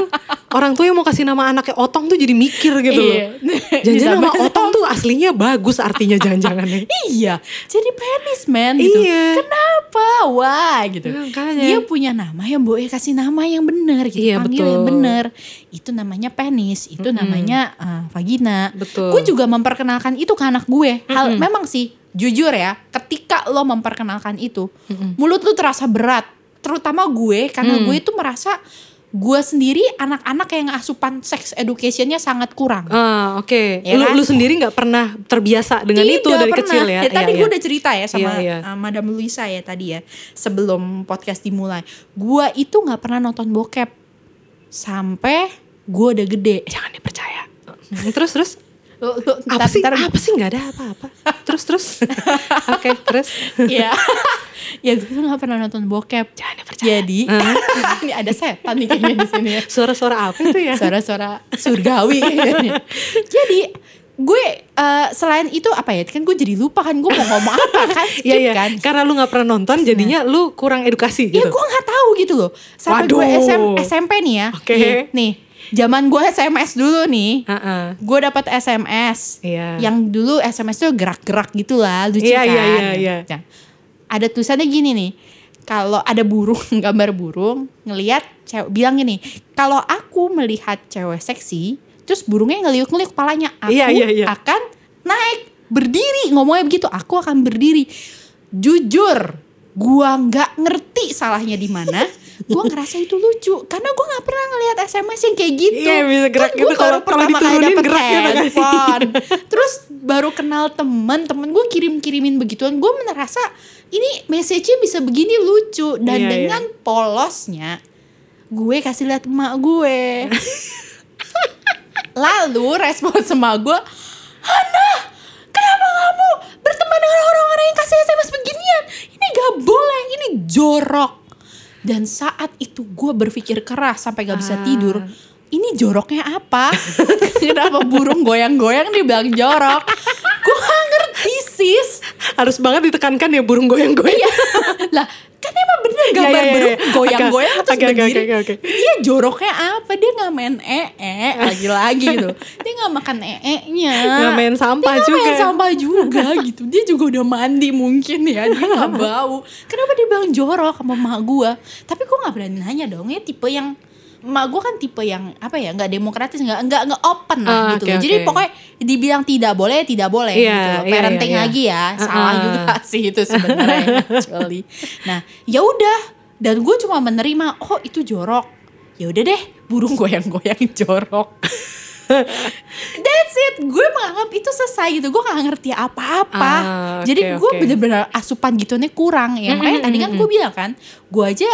Orang 0.50 0.74
tuh 0.74 0.82
yang 0.82 0.98
mau 0.98 1.06
kasih 1.06 1.22
nama 1.22 1.54
anaknya 1.54 1.78
Otong 1.78 2.10
tuh 2.10 2.18
jadi 2.18 2.34
mikir 2.34 2.74
gitu 2.82 2.98
loh. 2.98 3.18
Iya. 3.70 3.86
Jangan-jangan 3.86 4.16
nama 4.18 4.28
Disamain 4.34 4.46
Otong 4.50 4.66
tuh 4.74 4.82
aslinya 4.82 5.30
bagus 5.30 5.78
artinya 5.78 6.16
jangan-jangan 6.18 6.66
nih. 6.74 6.84
Iya, 7.06 7.34
jadi 7.70 7.90
penis 7.94 8.40
man 8.50 8.74
gitu. 8.82 8.98
Iya. 8.98 9.38
Kenapa? 9.38 10.08
Wah 10.34 10.82
gitu. 10.90 11.06
Makanya. 11.06 11.62
Dia 11.62 11.78
punya 11.86 12.10
nama 12.10 12.42
yang 12.42 12.66
boleh 12.66 12.90
kasih 12.90 13.14
nama 13.14 13.46
yang 13.46 13.62
benar 13.62 14.10
gitu. 14.10 14.26
Iya, 14.26 14.42
Panggil 14.42 14.66
betul. 14.66 14.74
yang 14.74 14.84
benar. 14.90 15.24
Itu 15.70 15.90
namanya 15.94 16.34
penis, 16.34 16.90
itu 16.90 17.08
namanya 17.14 17.78
uh, 17.78 18.02
vagina. 18.10 18.74
Betul. 18.74 19.14
Gue 19.14 19.22
juga 19.22 19.46
memperkenalkan 19.46 20.18
itu 20.18 20.34
ke 20.34 20.42
anak 20.42 20.66
gue. 20.66 21.06
Hal 21.06 21.38
memang 21.38 21.62
sih 21.62 21.94
jujur 22.12 22.50
ya, 22.50 22.74
ketika 22.90 23.46
lo 23.46 23.62
memperkenalkan 23.62 24.34
itu, 24.36 24.66
mulut 25.14 25.40
lu 25.40 25.52
terasa 25.52 25.84
berat. 25.84 26.26
Terutama 26.60 27.06
gue 27.06 27.48
karena 27.48 27.76
Mm. 27.76 27.84
gue 27.84 27.96
itu 27.96 28.12
merasa 28.12 28.60
gue 29.10 29.40
sendiri 29.40 29.82
anak-anak 29.96 30.48
yang 30.52 30.68
asupan 30.70 31.18
sex 31.20 31.50
educationnya 31.54 32.16
sangat 32.16 32.54
kurang. 32.54 32.86
Ah, 32.86 33.34
oke. 33.36 33.82
Ya 33.82 33.98
lu, 33.98 34.06
kan? 34.06 34.14
lu 34.14 34.22
sendiri 34.22 34.54
nggak 34.54 34.70
pernah 34.70 35.18
terbiasa 35.24 35.82
dengan 35.82 36.06
itu 36.06 36.30
Tidak 36.30 36.38
dari 36.38 36.52
pernah. 36.52 36.68
kecil 36.70 36.84
ya? 36.86 37.00
tadi 37.04 37.18
Iya, 37.26 37.34
gue 37.34 37.42
iya. 37.42 37.50
udah 37.50 37.60
cerita 37.60 37.90
ya 37.90 38.06
sama 38.06 38.22
Iya, 38.22 38.30
iya. 38.38 38.56
uh, 38.62 38.78
Madam 38.78 39.10
Luisa 39.10 39.44
ya 39.44 39.58
tadi 39.60 39.98
ya 39.98 40.00
sebelum 40.30 41.02
podcast 41.04 41.42
dimulai. 41.42 41.82
Gue 42.14 42.54
itu 42.54 42.76
nggak 42.76 43.02
pernah 43.02 43.18
nonton 43.20 43.50
bokep 43.50 43.90
sampai 44.68 45.50
gue 45.86 46.06
udah 46.14 46.26
gede. 46.28 46.62
Jangan 46.66 46.90
dipercaya. 46.92 47.42
Terus 48.14 48.30
terus 48.30 48.50
Lu- 49.00 49.16
lu 49.16 49.32
apa 49.48 49.64
sih? 49.64 49.80
ntar- 49.80 49.96
Apa 49.98 50.14
sih 50.14 50.30
nggak 50.30 50.50
ada 50.50 50.60
apa-apa. 50.68 51.06
Terus 51.42 51.62
terus. 51.64 51.86
Oke, 52.74 52.92
terus. 53.00 53.28
ya 53.58 53.90
ya 54.80 54.92
gue 54.92 55.08
tuh 55.08 55.24
nggak 55.24 55.40
pernah 55.40 55.56
nonton 55.58 55.84
bokep. 55.84 56.32
Jangan 56.32 56.54
dipercaya. 56.56 57.00
Jadi 57.00 57.20
ini 58.02 58.12
ada 58.12 58.28
setan 58.30 58.74
nih 58.74 58.86
kayaknya 58.86 59.16
di 59.16 59.28
sini 59.28 59.50
ya. 59.50 59.62
Suara-suara 59.64 60.16
apa 60.28 60.38
itu 60.38 60.58
ya? 60.58 60.76
Suara-suara 60.76 61.40
surgawi 61.50 62.20
kayaknya. 62.20 62.72
Jadi 63.34 63.60
gue 64.16 64.44
eh, 64.60 65.06
selain 65.10 65.48
itu 65.48 65.72
apa 65.72 65.90
ya 65.90 66.04
kan 66.04 66.20
gue 66.20 66.36
jadi 66.36 66.52
lupa 66.52 66.84
kan 66.84 66.92
gue 66.92 67.08
mau 67.08 67.24
ngomong 67.24 67.56
apa 67.56 67.80
kan 67.88 68.04
skip 68.04 68.28
Iya 68.28 68.36
iya. 68.36 68.52
kan 68.52 68.70
Karena 68.76 69.00
lu 69.00 69.16
nggak 69.16 69.32
pernah 69.32 69.56
nonton, 69.56 69.80
jadinya 69.80 70.20
lu 70.22 70.52
kurang 70.52 70.84
edukasi 70.84 71.32
Ya 71.32 71.40
gitu. 71.40 71.48
gue 71.48 71.64
nggak 71.64 71.86
tahu 71.86 72.08
gitu 72.20 72.32
loh. 72.36 72.50
Sampai 72.76 73.08
gue 73.08 73.16
Waduh. 73.16 73.40
SM, 73.40 73.62
SMP 73.80 74.20
nih 74.20 74.34
ya. 74.36 74.48
Oke. 74.52 74.76
Nih, 74.76 74.92
nih, 75.10 75.30
zaman 75.70 76.06
gue 76.06 76.22
SMS 76.26 76.74
dulu 76.74 77.06
nih. 77.06 77.46
Heeh. 77.46 77.84
Gue 77.98 78.18
dapat 78.20 78.44
SMS. 78.50 79.40
Iya. 79.40 79.78
Yang 79.78 79.96
dulu 80.10 80.34
SMS 80.38 80.76
tuh 80.78 80.92
gerak-gerak 80.92 81.50
gitu 81.54 81.78
lah, 81.78 82.10
lucu 82.10 82.26
Iya, 82.26 82.42
kan. 82.42 82.50
iya, 82.50 82.90
iya. 82.94 83.16
Nah, 83.26 83.40
ada 84.10 84.26
tulisannya 84.26 84.66
gini 84.66 84.90
nih. 84.92 85.10
Kalau 85.64 86.02
ada 86.02 86.26
burung, 86.26 86.58
gambar 86.84 87.10
burung, 87.14 87.70
ngelihat 87.86 88.26
cewek 88.42 88.70
bilang 88.70 88.98
gini, 88.98 89.22
kalau 89.54 89.78
aku 89.78 90.30
melihat 90.34 90.82
cewek 90.90 91.22
seksi, 91.22 91.78
terus 92.02 92.26
burungnya 92.26 92.66
ngeliuk-ngeliuk 92.66 93.14
kepalanya, 93.14 93.54
aku 93.62 93.70
Iya, 93.70 93.86
iya, 93.94 94.08
iya. 94.10 94.26
akan 94.26 94.60
naik 95.06 95.40
berdiri 95.70 96.34
ngomongnya 96.34 96.66
begitu, 96.66 96.86
aku 96.90 97.22
akan 97.22 97.46
berdiri. 97.46 97.86
Jujur, 98.50 99.38
gua 99.80 100.20
nggak 100.20 100.50
ngerti 100.58 101.04
salahnya 101.10 101.56
di 101.56 101.66
mana 101.66 102.04
gua 102.42 102.64
ngerasa 102.64 102.96
itu 102.98 103.14
lucu 103.14 103.64
karena 103.64 103.88
gua 103.90 104.06
nggak 104.06 104.24
pernah 104.24 104.44
ngelihat 104.46 104.76
SMS 104.82 105.20
yang 105.22 105.34
kayak 105.34 105.52
gitu 105.54 105.80
Iya, 105.82 105.96
bisa 106.02 106.28
gerak 106.28 106.50
Kan 106.50 106.54
gitu. 106.54 106.60
gua 106.60 106.68
baru 106.68 106.76
Kalau- 106.76 107.00
kalau 107.00 107.00
pertama 107.00 107.38
kali 107.38 107.56
dapet 107.62 107.84
gerak 107.84 108.02
gitu 108.02 108.12
kan. 108.12 108.34
handphone 108.34 109.08
terus 109.52 109.72
baru 109.90 110.30
kenal 110.30 110.64
temen 110.70 111.20
temen 111.22 111.48
gue 111.48 111.64
kirim 111.68 111.94
kirimin 111.98 112.36
begituan 112.36 112.76
gue 112.76 112.90
merasa 113.02 113.40
ini 113.88 114.24
message-nya 114.26 114.76
bisa 114.78 114.98
begini 114.98 115.36
lucu 115.38 115.96
dan 115.98 116.16
Iya, 116.16 116.20
iya. 116.20 116.30
dengan 116.30 116.62
polosnya 116.80 117.70
gue 118.48 118.76
kasih 118.78 119.06
lihat 119.06 119.24
emak 119.24 119.52
gue 119.56 119.98
lalu 122.16 122.68
respon 122.76 123.14
sama 123.22 123.54
gue 123.56 123.78
Hana 124.40 124.88
kenapa 125.46 125.86
kamu 125.86 126.28
berteman 126.58 126.98
dengan 126.98 127.20
orang-orang 127.60 127.68
yang 127.68 127.78
kasih 127.84 127.96
SMS 128.00 128.30
beginian 128.32 128.84
ini 129.12 129.26
gak 129.36 129.52
boleh 129.60 130.02
ini 130.16 130.28
jorok 130.48 131.12
dan 131.80 132.04
saat 132.04 132.52
itu 132.56 132.84
gue 132.84 133.12
berpikir 133.12 133.60
keras 133.64 134.04
sampai 134.04 134.24
gak 134.24 134.40
bisa 134.40 134.56
Ah. 134.56 134.64
tidur 134.64 134.96
ini 135.50 135.68
joroknya 135.76 136.24
apa 136.24 136.72
kenapa 137.42 137.84
burung 137.84 138.24
goyang-goyang 138.24 138.88
dibilang 138.92 139.28
jorok 139.32 139.82
gue 140.40 140.56
gak 140.56 140.84
ngerti 140.88 141.34
sis 141.44 141.90
Harus 142.40 142.56
banget 142.56 142.88
ditekankan 142.88 143.28
ya 143.36 143.44
burung 143.44 143.68
goyang-goyang. 143.68 144.16
Iya. 144.16 144.32
lah 144.96 145.06
kan 145.50 145.60
emang 145.60 145.80
bener 145.80 146.06
gambar 146.10 146.28
Iya, 146.30 146.30
iya, 146.30 146.40
iya. 146.40 146.52
burung 146.54 146.76
goyang-goyang 146.92 147.58
terus 147.60 147.70
agak- 147.72 147.90
berdiri. 147.92 148.20
agak- 148.20 148.40
agak. 148.40 148.58
Dia 148.62 148.92
joroknya 149.00 149.52
apa? 149.52 149.90
Dia 149.92 150.10
nggak 150.12 150.30
main 150.30 150.54
ee 150.60 151.30
lagi-lagi 151.36 152.06
gitu. 152.08 152.28
Dia 152.32 152.72
nggak 152.72 152.92
makan 152.92 153.16
ee-nya. 153.20 153.94
Nggak 154.16 154.32
main 154.34 154.54
sampah 154.54 154.92
dia 154.92 155.00
nggak 155.00 155.10
main 155.10 155.26
juga. 155.26 155.40
sampah 155.40 155.70
juga 155.72 156.24
gitu. 156.40 156.62
Dia 156.64 156.82
juga 156.84 157.02
udah 157.10 157.24
mandi 157.24 157.68
mungkin 157.70 158.20
ya. 158.24 158.46
Dia 158.46 158.64
nggak 158.64 158.90
bau. 159.00 159.36
Kenapa 159.66 159.90
dia 159.92 160.06
bilang 160.06 160.26
jorok 160.30 160.76
sama 160.76 160.94
emak 160.94 161.18
gua? 161.22 161.50
Tapi 161.84 162.02
gua 162.04 162.16
nggak 162.22 162.34
berani 162.34 162.56
nanya 162.58 162.86
dong. 162.86 163.06
Ya 163.06 163.18
tipe 163.18 163.46
yang 163.46 163.74
emak 164.20 164.44
gue 164.46 164.60
kan 164.60 164.74
tipe 164.76 165.00
yang 165.00 165.32
apa 165.36 165.56
ya 165.56 165.70
nggak 165.70 165.88
demokratis 165.88 166.38
nggak 166.38 166.60
nggak 166.62 166.82
nggak 166.86 167.02
open 167.02 167.40
lah 167.40 167.52
Ah, 167.52 167.68
gitu 167.72 167.84
loh. 167.86 167.98
jadi 167.98 168.14
oke. 168.14 168.24
pokoknya 168.24 168.50
dibilang 168.78 169.22
tidak 169.22 169.52
boleh 169.54 169.80
tidak 169.82 170.08
boleh 170.08 170.34
Iya, 170.34 170.44
gitu 170.44 170.68
iya, 170.78 170.90
parenting 170.90 171.24
iya, 171.26 171.34
iya. 171.34 171.42
lagi 171.42 171.62
ya 171.64 171.84
salah 171.96 172.12
Ah, 172.12 172.28
ah. 172.28 172.34
juga 172.38 172.60
sih 172.90 173.02
itu 173.06 173.20
sebenarnya 173.22 173.86
actually. 174.12 174.60
Nah, 175.02 175.18
ya 175.44 175.60
udah 175.60 175.98
dan 176.36 176.56
gue 176.58 176.76
cuma 176.78 176.96
menerima 176.98 177.46
oh 177.62 177.80
itu 177.80 178.00
jorok. 178.02 178.44
Ya 178.96 179.08
udah 179.08 179.22
deh, 179.22 179.40
burung 179.66 179.92
goyang-goyang 179.94 180.60
jorok. 180.74 181.32
That's 182.96 183.34
it. 183.38 183.54
Gue 183.62 183.86
menganggap 183.90 184.28
itu 184.30 184.50
selesai 184.50 184.88
gitu. 184.94 185.08
Gue 185.08 185.22
gak 185.22 185.40
ngerti 185.42 185.70
apa-apa. 185.70 186.54
Ah, 186.58 187.00
Jadi 187.00 187.32
gue 187.32 187.38
oke. 187.46 187.58
bener-bener 187.58 188.10
asupan 188.10 188.56
gitunya 188.56 188.90
kurang. 188.90 189.36
Ya 189.36 189.54
makanya 189.54 189.86
tadi 189.86 189.96
kan 189.96 190.10
gue 190.12 190.26
bilang 190.26 190.50
kan, 190.50 190.70
gue 191.06 191.24
aja 191.24 191.48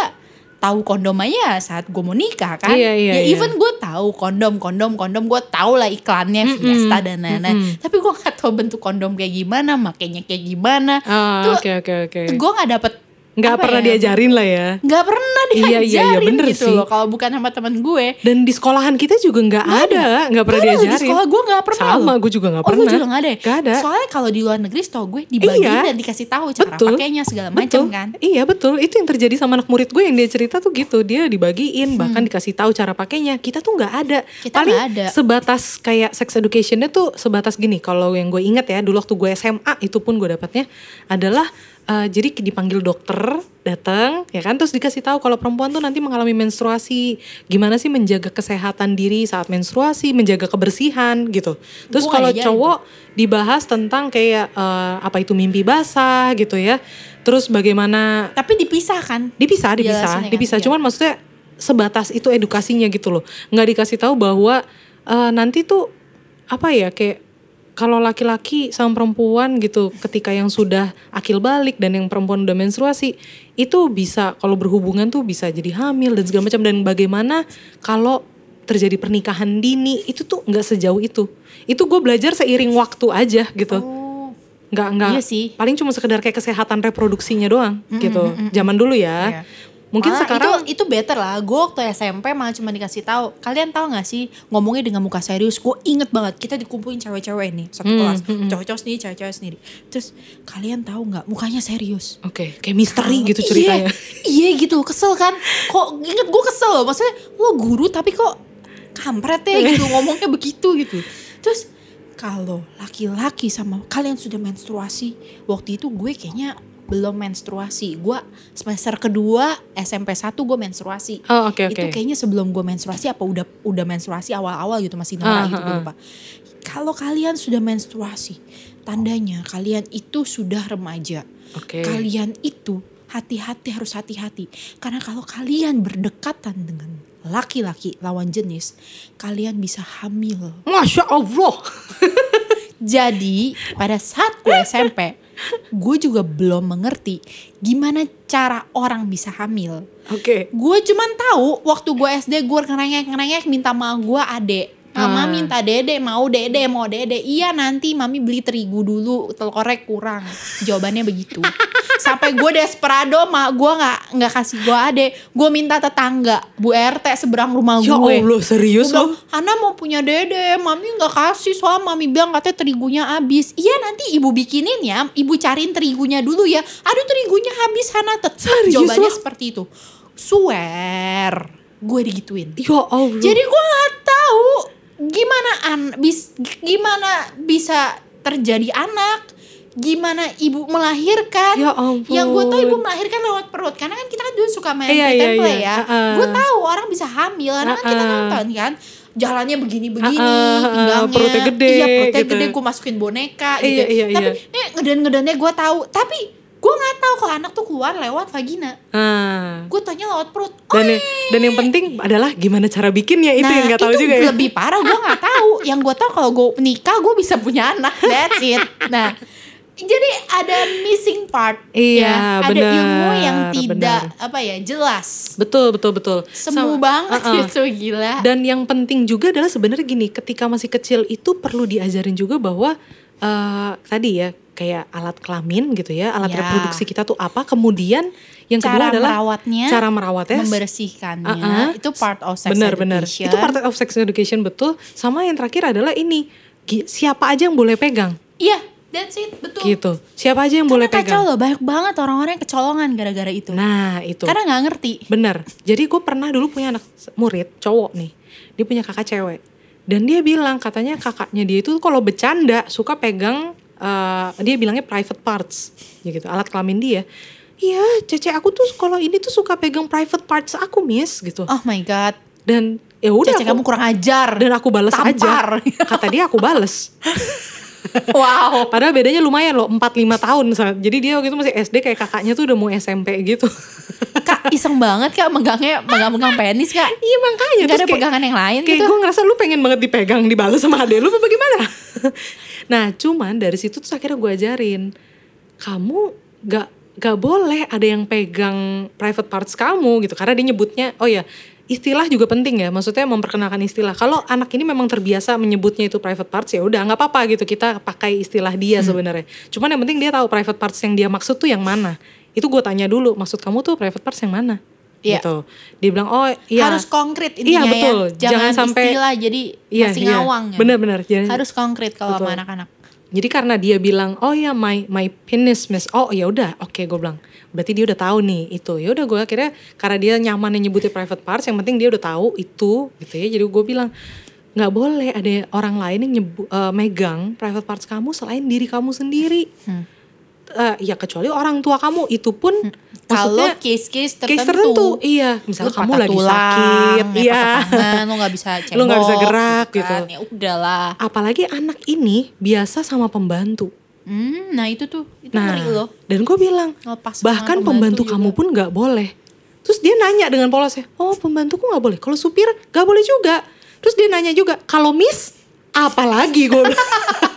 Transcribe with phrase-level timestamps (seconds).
[0.57, 2.73] tahu kondom aja saat gue mau nikah kan.
[2.73, 3.33] Iya, iya, ya iya.
[3.33, 5.29] even gue tahu kondom, kondom, kondom.
[5.29, 7.77] Gue tahu lah iklannya Fiesta dan lain-lain.
[7.77, 10.99] Tapi gue gak tahu bentuk kondom kayak gimana, makainya kayak gimana.
[11.05, 12.21] Ah, Tuh, Oke oke oke.
[12.37, 12.93] gue nggak dapet
[13.37, 14.67] Nggak pernah ya, diajarin lah ya.
[14.79, 16.73] nggak pernah Iya, diajarin iya, iya, bener gitu sih.
[16.73, 20.59] loh kalau bukan sama teman gue Dan di sekolahan kita juga nggak ada, nggak pernah
[20.59, 20.91] ada, diajarin.
[20.91, 22.79] di sekolah gue nggak pernah Sama, gue juga nggak oh, pernah.
[22.79, 23.31] gue juga nggak ada?
[23.37, 23.73] Nggak ada.
[23.77, 25.81] soalnya kalau di luar negeri setau gue dibagiin Iya.
[25.85, 26.89] dan dikasih tahu cara Betul.
[26.91, 28.73] pakainya segala macam kan Iya betul.
[28.77, 30.97] Itu yang terjadi sama anak murid gue yang dia cerita tuh gitu.
[31.01, 33.37] Dia dibagiin bahkan dikasih tahu cara pakainya.
[33.37, 34.19] Kita tuh nggak ada.
[34.19, 34.41] Hmm.
[34.41, 35.05] Kita Paling nggak ada.
[35.09, 37.77] sebatas kayak sex educationnya tuh sebatas gini.
[37.77, 40.65] Kalau yang gue ingat ya dulu waktu gue SMA itu pun gue dapatnya
[41.07, 41.45] adalah
[41.87, 44.55] eh, jadi dipanggil dokter datang ya kan?
[44.55, 47.19] Terus dikasih tahu kalau perempuan tuh nanti mengalami menstruasi.
[47.51, 51.59] Gimana sih menjaga kesehatan diri saat menstruasi menjaga kebersihan gitu.
[51.91, 52.77] Terus kalau diajarin cowok
[53.19, 56.79] dibahas tentang kayak eh, apa itu mimpi basah gitu ya.
[57.27, 59.35] Terus bagaimana tapi dipisah kan?
[59.35, 60.31] Dipisah dipisah Jelasin ya kan?
[60.31, 60.57] dipisah.
[60.59, 60.65] Iya.
[60.67, 61.13] cuman maksudnya
[61.57, 63.23] sebatas itu edukasinya gitu loh.
[63.51, 64.63] Nggak dikasih tahu bahwa
[65.03, 65.91] eh, nanti tuh
[66.47, 67.26] apa ya kayak
[67.77, 73.13] kalau laki-laki sama perempuan gitu ketika yang sudah akil balik dan yang perempuan udah menstruasi
[73.53, 76.61] itu bisa kalau berhubungan tuh bisa jadi hamil dan segala macam.
[76.65, 77.45] Dan bagaimana
[77.85, 78.25] kalau
[78.65, 81.29] terjadi pernikahan dini itu tuh nggak sejauh itu.
[81.69, 83.77] Itu gue belajar seiring waktu aja gitu.
[83.77, 84.33] Oh.
[84.73, 85.11] Nggak nggak.
[85.13, 85.45] Iya sih.
[85.53, 88.33] paling cuma sekedar kayak kesehatan reproduksinya doang gitu.
[88.57, 89.29] zaman dulu ya.
[89.29, 89.41] Iya.
[89.87, 91.39] Mungkin Malah sekarang itu itu better lah.
[91.39, 95.57] Gue waktu SMP malah cuma dikasih tahu kalian tahu nggak sih ngomongnya dengan muka serius?
[95.57, 98.19] Gue inget banget kita dikumpulin cewek-cewek nih satu Hmm, kelas.
[98.47, 99.57] cowok-cowok sendiri cewek-cewek sendiri.
[99.87, 100.11] Terus
[100.43, 101.23] kalian tahu nggak?
[101.25, 102.19] Mukanya serius.
[102.21, 103.91] Oke kayak misteri gitu Iya, ceritanya.
[104.23, 105.31] Iya gitu, kesel kan.
[105.67, 106.83] Kok inget gue kesel loh.
[106.83, 108.33] Maksudnya lo guru tapi kok
[108.93, 110.99] kampret ya gitu ngomongnya begitu gitu.
[111.39, 111.69] Terus
[112.13, 115.13] kalau laki-laki sama kalian sudah menstruasi,
[115.45, 117.99] waktu itu gue kayaknya belum menstruasi.
[117.99, 118.17] Gue
[118.55, 121.15] semester kedua SMP 1 gue menstruasi.
[121.27, 125.19] oh oke Itu oke kayaknya sebelum gue menstruasi apa udah udah menstruasi awal-awal gitu masih
[125.19, 125.79] norak Ah, gitu gue ah, ah.
[125.83, 125.93] lupa.
[126.67, 128.43] Kalau kalian sudah menstruasi,
[128.87, 131.27] tandanya kalian itu sudah remaja
[131.59, 132.79] oke kalian itu
[133.11, 134.47] hati-hati harus hati-hati
[134.79, 138.79] karena kalau kalian berdekatan dengan laki-laki lawan jenis
[139.19, 141.59] kalian bisa hamil masya allah
[142.79, 145.19] jadi pada saat gue SMP
[145.69, 147.21] gue juga belum mengerti
[147.61, 149.85] gimana cara orang bisa hamil.
[150.09, 150.47] Oke.
[150.51, 154.67] Gue cuman tahu waktu gue SD gue ngerengek ngerengek minta sama gue adek
[154.97, 155.29] Mama Ah.
[155.29, 157.21] minta dede mau dede mau dede.
[157.21, 160.25] Iya nanti mami beli terigu dulu telurnya kurang.
[160.65, 161.37] Jawabannya begitu
[161.99, 167.05] sampai gue desperado mak gue nggak nggak kasih gue adek gue minta tetangga bu rt
[167.17, 171.83] seberang rumah ya gue allah serius lo Hana mau punya dede, mami nggak kasih soal
[171.83, 173.51] mami bilang katanya terigunya habis.
[173.59, 176.63] Iya nanti ibu bikinin ya, ibu cariin terigunya dulu ya.
[176.63, 179.17] Aduh terigunya habis Hana tetap jawabannya lo?
[179.19, 179.63] seperti itu.
[180.17, 182.57] Swear, gue digituin.
[182.57, 184.47] ya allah Jadi gue nggak tahu
[184.97, 186.33] gimana an bis
[186.65, 189.36] gimana bisa terjadi anak,
[189.77, 191.55] gimana ibu melahirkan.
[191.55, 192.09] Ya ampun.
[192.09, 195.07] Yang gue tahu ibu melahirkan lewat perut karena kan kita kan dulu suka main Iya,
[195.07, 195.63] iya, play iya.
[195.63, 195.75] ya.
[195.79, 196.13] Uh-uh.
[196.17, 198.73] Gue tahu orang bisa hamil karena kan kita nonton kan.
[199.17, 202.33] Jalannya begini-begini, Uh-uh, uh-uh, pinggangnya, perutnya gede, iya perutnya gitu.
[202.37, 203.81] gede, gue masukin boneka Iya, gitu.
[203.89, 204.31] iya, Tapi iya.
[204.53, 209.61] eh, ngeden-ngedennya gue tahu, tapi gue nggak tahu kalau anak tuh keluar lewat vagina Ah.
[209.63, 213.65] gue tanya lewat perut Dan yang, dan yang penting adalah gimana cara bikinnya itu yang
[213.67, 214.25] nggak tahu itu juga ya.
[214.29, 217.93] lebih parah gue nggak tahu yang gue tahu kalau gue nikah gue bisa punya anak
[218.03, 219.13] that's it nah
[219.77, 222.15] jadi ada missing part Iya, ya.
[222.41, 224.01] ada benar, ilmu yang tidak benar.
[224.19, 226.19] apa ya jelas Betul betul betul.
[226.27, 227.35] semu Sama- banget Uh-uh.
[227.39, 232.13] gitu gila Dan yang penting juga adalah sebenarnya gini, ketika masih kecil itu perlu diajarin
[232.13, 232.73] juga bahwa
[233.17, 236.41] eh, tadi ya kayak alat kelamin gitu ya, alat Ya.
[236.41, 237.45] reproduksi kita tuh apa.
[237.45, 238.09] Kemudian
[238.47, 240.41] yang kedua cara adalah merawatnya cara merawatnya.
[240.41, 241.67] membersihkannya Uh-uh.
[241.75, 242.73] itu part of sex benar.
[242.73, 244.73] education Itu part of sex education betul.
[244.91, 246.29] Sama yang terakhir adalah ini,
[246.83, 248.59] siapa aja yang boleh pegang iya
[248.97, 249.91] that's it betul gitu.
[250.13, 251.27] Siapa aja yang boleh Karena kacau pegang.
[251.27, 254.23] loh banyak banget orang-orang yang kecolongan gara-gara itu Nah, itu.
[254.23, 255.45] karena nggak ngerti Bener.
[255.61, 256.81] Jadi gue pernah dulu punya anak
[257.13, 258.11] murid cowok nih.
[258.51, 259.39] Dia punya kakak cewek.
[259.83, 265.21] Dan dia bilang katanya kakaknya dia itu kalau bercanda suka pegang eh, dia bilangnya private
[265.21, 267.01] parts, ya gitu alat kelamin dia.
[267.55, 271.41] Iya, cece aku tuh kalau ini tuh suka pegang private parts aku miss gitu.
[271.41, 272.13] oh my god
[272.43, 275.59] Dan ya udah Cece aku- kamu kurang ajar dan aku bales Tampar.
[275.59, 275.83] aja.
[275.83, 276.93] Kata dia aku bales.
[278.13, 279.79] wow Padahal bedanya lumayan loh, 4-5
[280.19, 280.45] tahun.
[280.81, 283.47] Jadi dia waktu itu masih SD kayak kakaknya tuh udah mau SMP gitu.
[284.27, 287.63] kak iseng banget kak megangnya megang-megang penis kak iya makanya.
[287.63, 290.59] Terus ada kayak- pegangan yang lain Kayak gitu gue ngerasa lu pengen banget dipegang dibalas
[290.59, 291.57] sama adek lu apa bagaimana?
[292.71, 294.83] nah cuman dari situ tuh akhirnya gue ajarin
[295.57, 295.99] kamu
[296.43, 296.67] gak
[296.97, 301.23] gak boleh ada yang pegang private parts kamu gitu karena dia nyebutnya oh ya
[301.67, 306.27] istilah juga penting ya maksudnya memperkenalkan istilah kalau anak ini memang terbiasa menyebutnya itu private
[306.27, 310.11] parts ya udah nggak apa-apa gitu kita pakai istilah dia sebenarnya cuman yang penting dia
[310.11, 311.99] tahu private parts yang dia maksud tuh yang mana
[312.31, 314.57] itu gue tanya dulu maksud kamu tuh private parts yang mana
[314.97, 315.21] Iya.
[315.21, 315.45] gitu
[315.77, 317.97] dia bilang oh iya harus konkret Iya, intinya betul.
[318.01, 320.09] ya jangan, Jangan sampai- istilah jadi Iya, masih iya.
[320.17, 320.57] ngawang ya.
[320.57, 320.99] Benar-benar.
[321.27, 322.67] Harus konkret kalau sama anak-anak
[323.07, 326.99] Jadi karena dia bilang, oh ya my my penis miss, oh ya udah, oke gue
[326.99, 327.15] bilang,
[327.55, 328.73] berarti dia udah tahu nih itu.
[328.83, 332.35] Ya udah gue akhirnya karena dia nyaman nyebutnya private parts, yang penting dia udah tahu
[332.35, 333.27] itu, gitu ya.
[333.31, 333.89] Jadi gue bilang
[334.57, 338.91] nggak boleh ada orang lain yang nyebu, eh, megang private parts kamu selain diri kamu
[338.91, 339.47] sendiri.
[339.63, 339.87] Hmm.
[340.47, 342.55] Eh, ya kecuali orang tua kamu itu pun
[343.07, 345.31] kalau maksudnya case-case tertentu, case tertentu, iya.
[345.43, 347.43] Misalnya kamu lagi tulang, sakit, ya iya.
[347.67, 349.83] tangan, lu nggak bisa cebok, Lu nggak bisa gerak, gitu.
[349.83, 350.01] kan.
[350.03, 350.13] gitu.
[350.15, 350.87] Ya udahlah.
[350.99, 353.71] Apalagi anak ini biasa sama pembantu.
[354.07, 355.87] Hmm, nah itu tuh, itu Nah, ngeri loh.
[356.07, 358.15] dan gue bilang, Ngelepas bahkan pembantu, juga.
[358.15, 359.11] kamu pun nggak boleh.
[359.67, 361.97] Terus dia nanya dengan polosnya, oh pembantuku nggak boleh.
[361.99, 363.43] Kalau supir nggak boleh juga.
[363.83, 365.35] Terus dia nanya juga, kalau miss,
[365.71, 366.63] apalagi gue.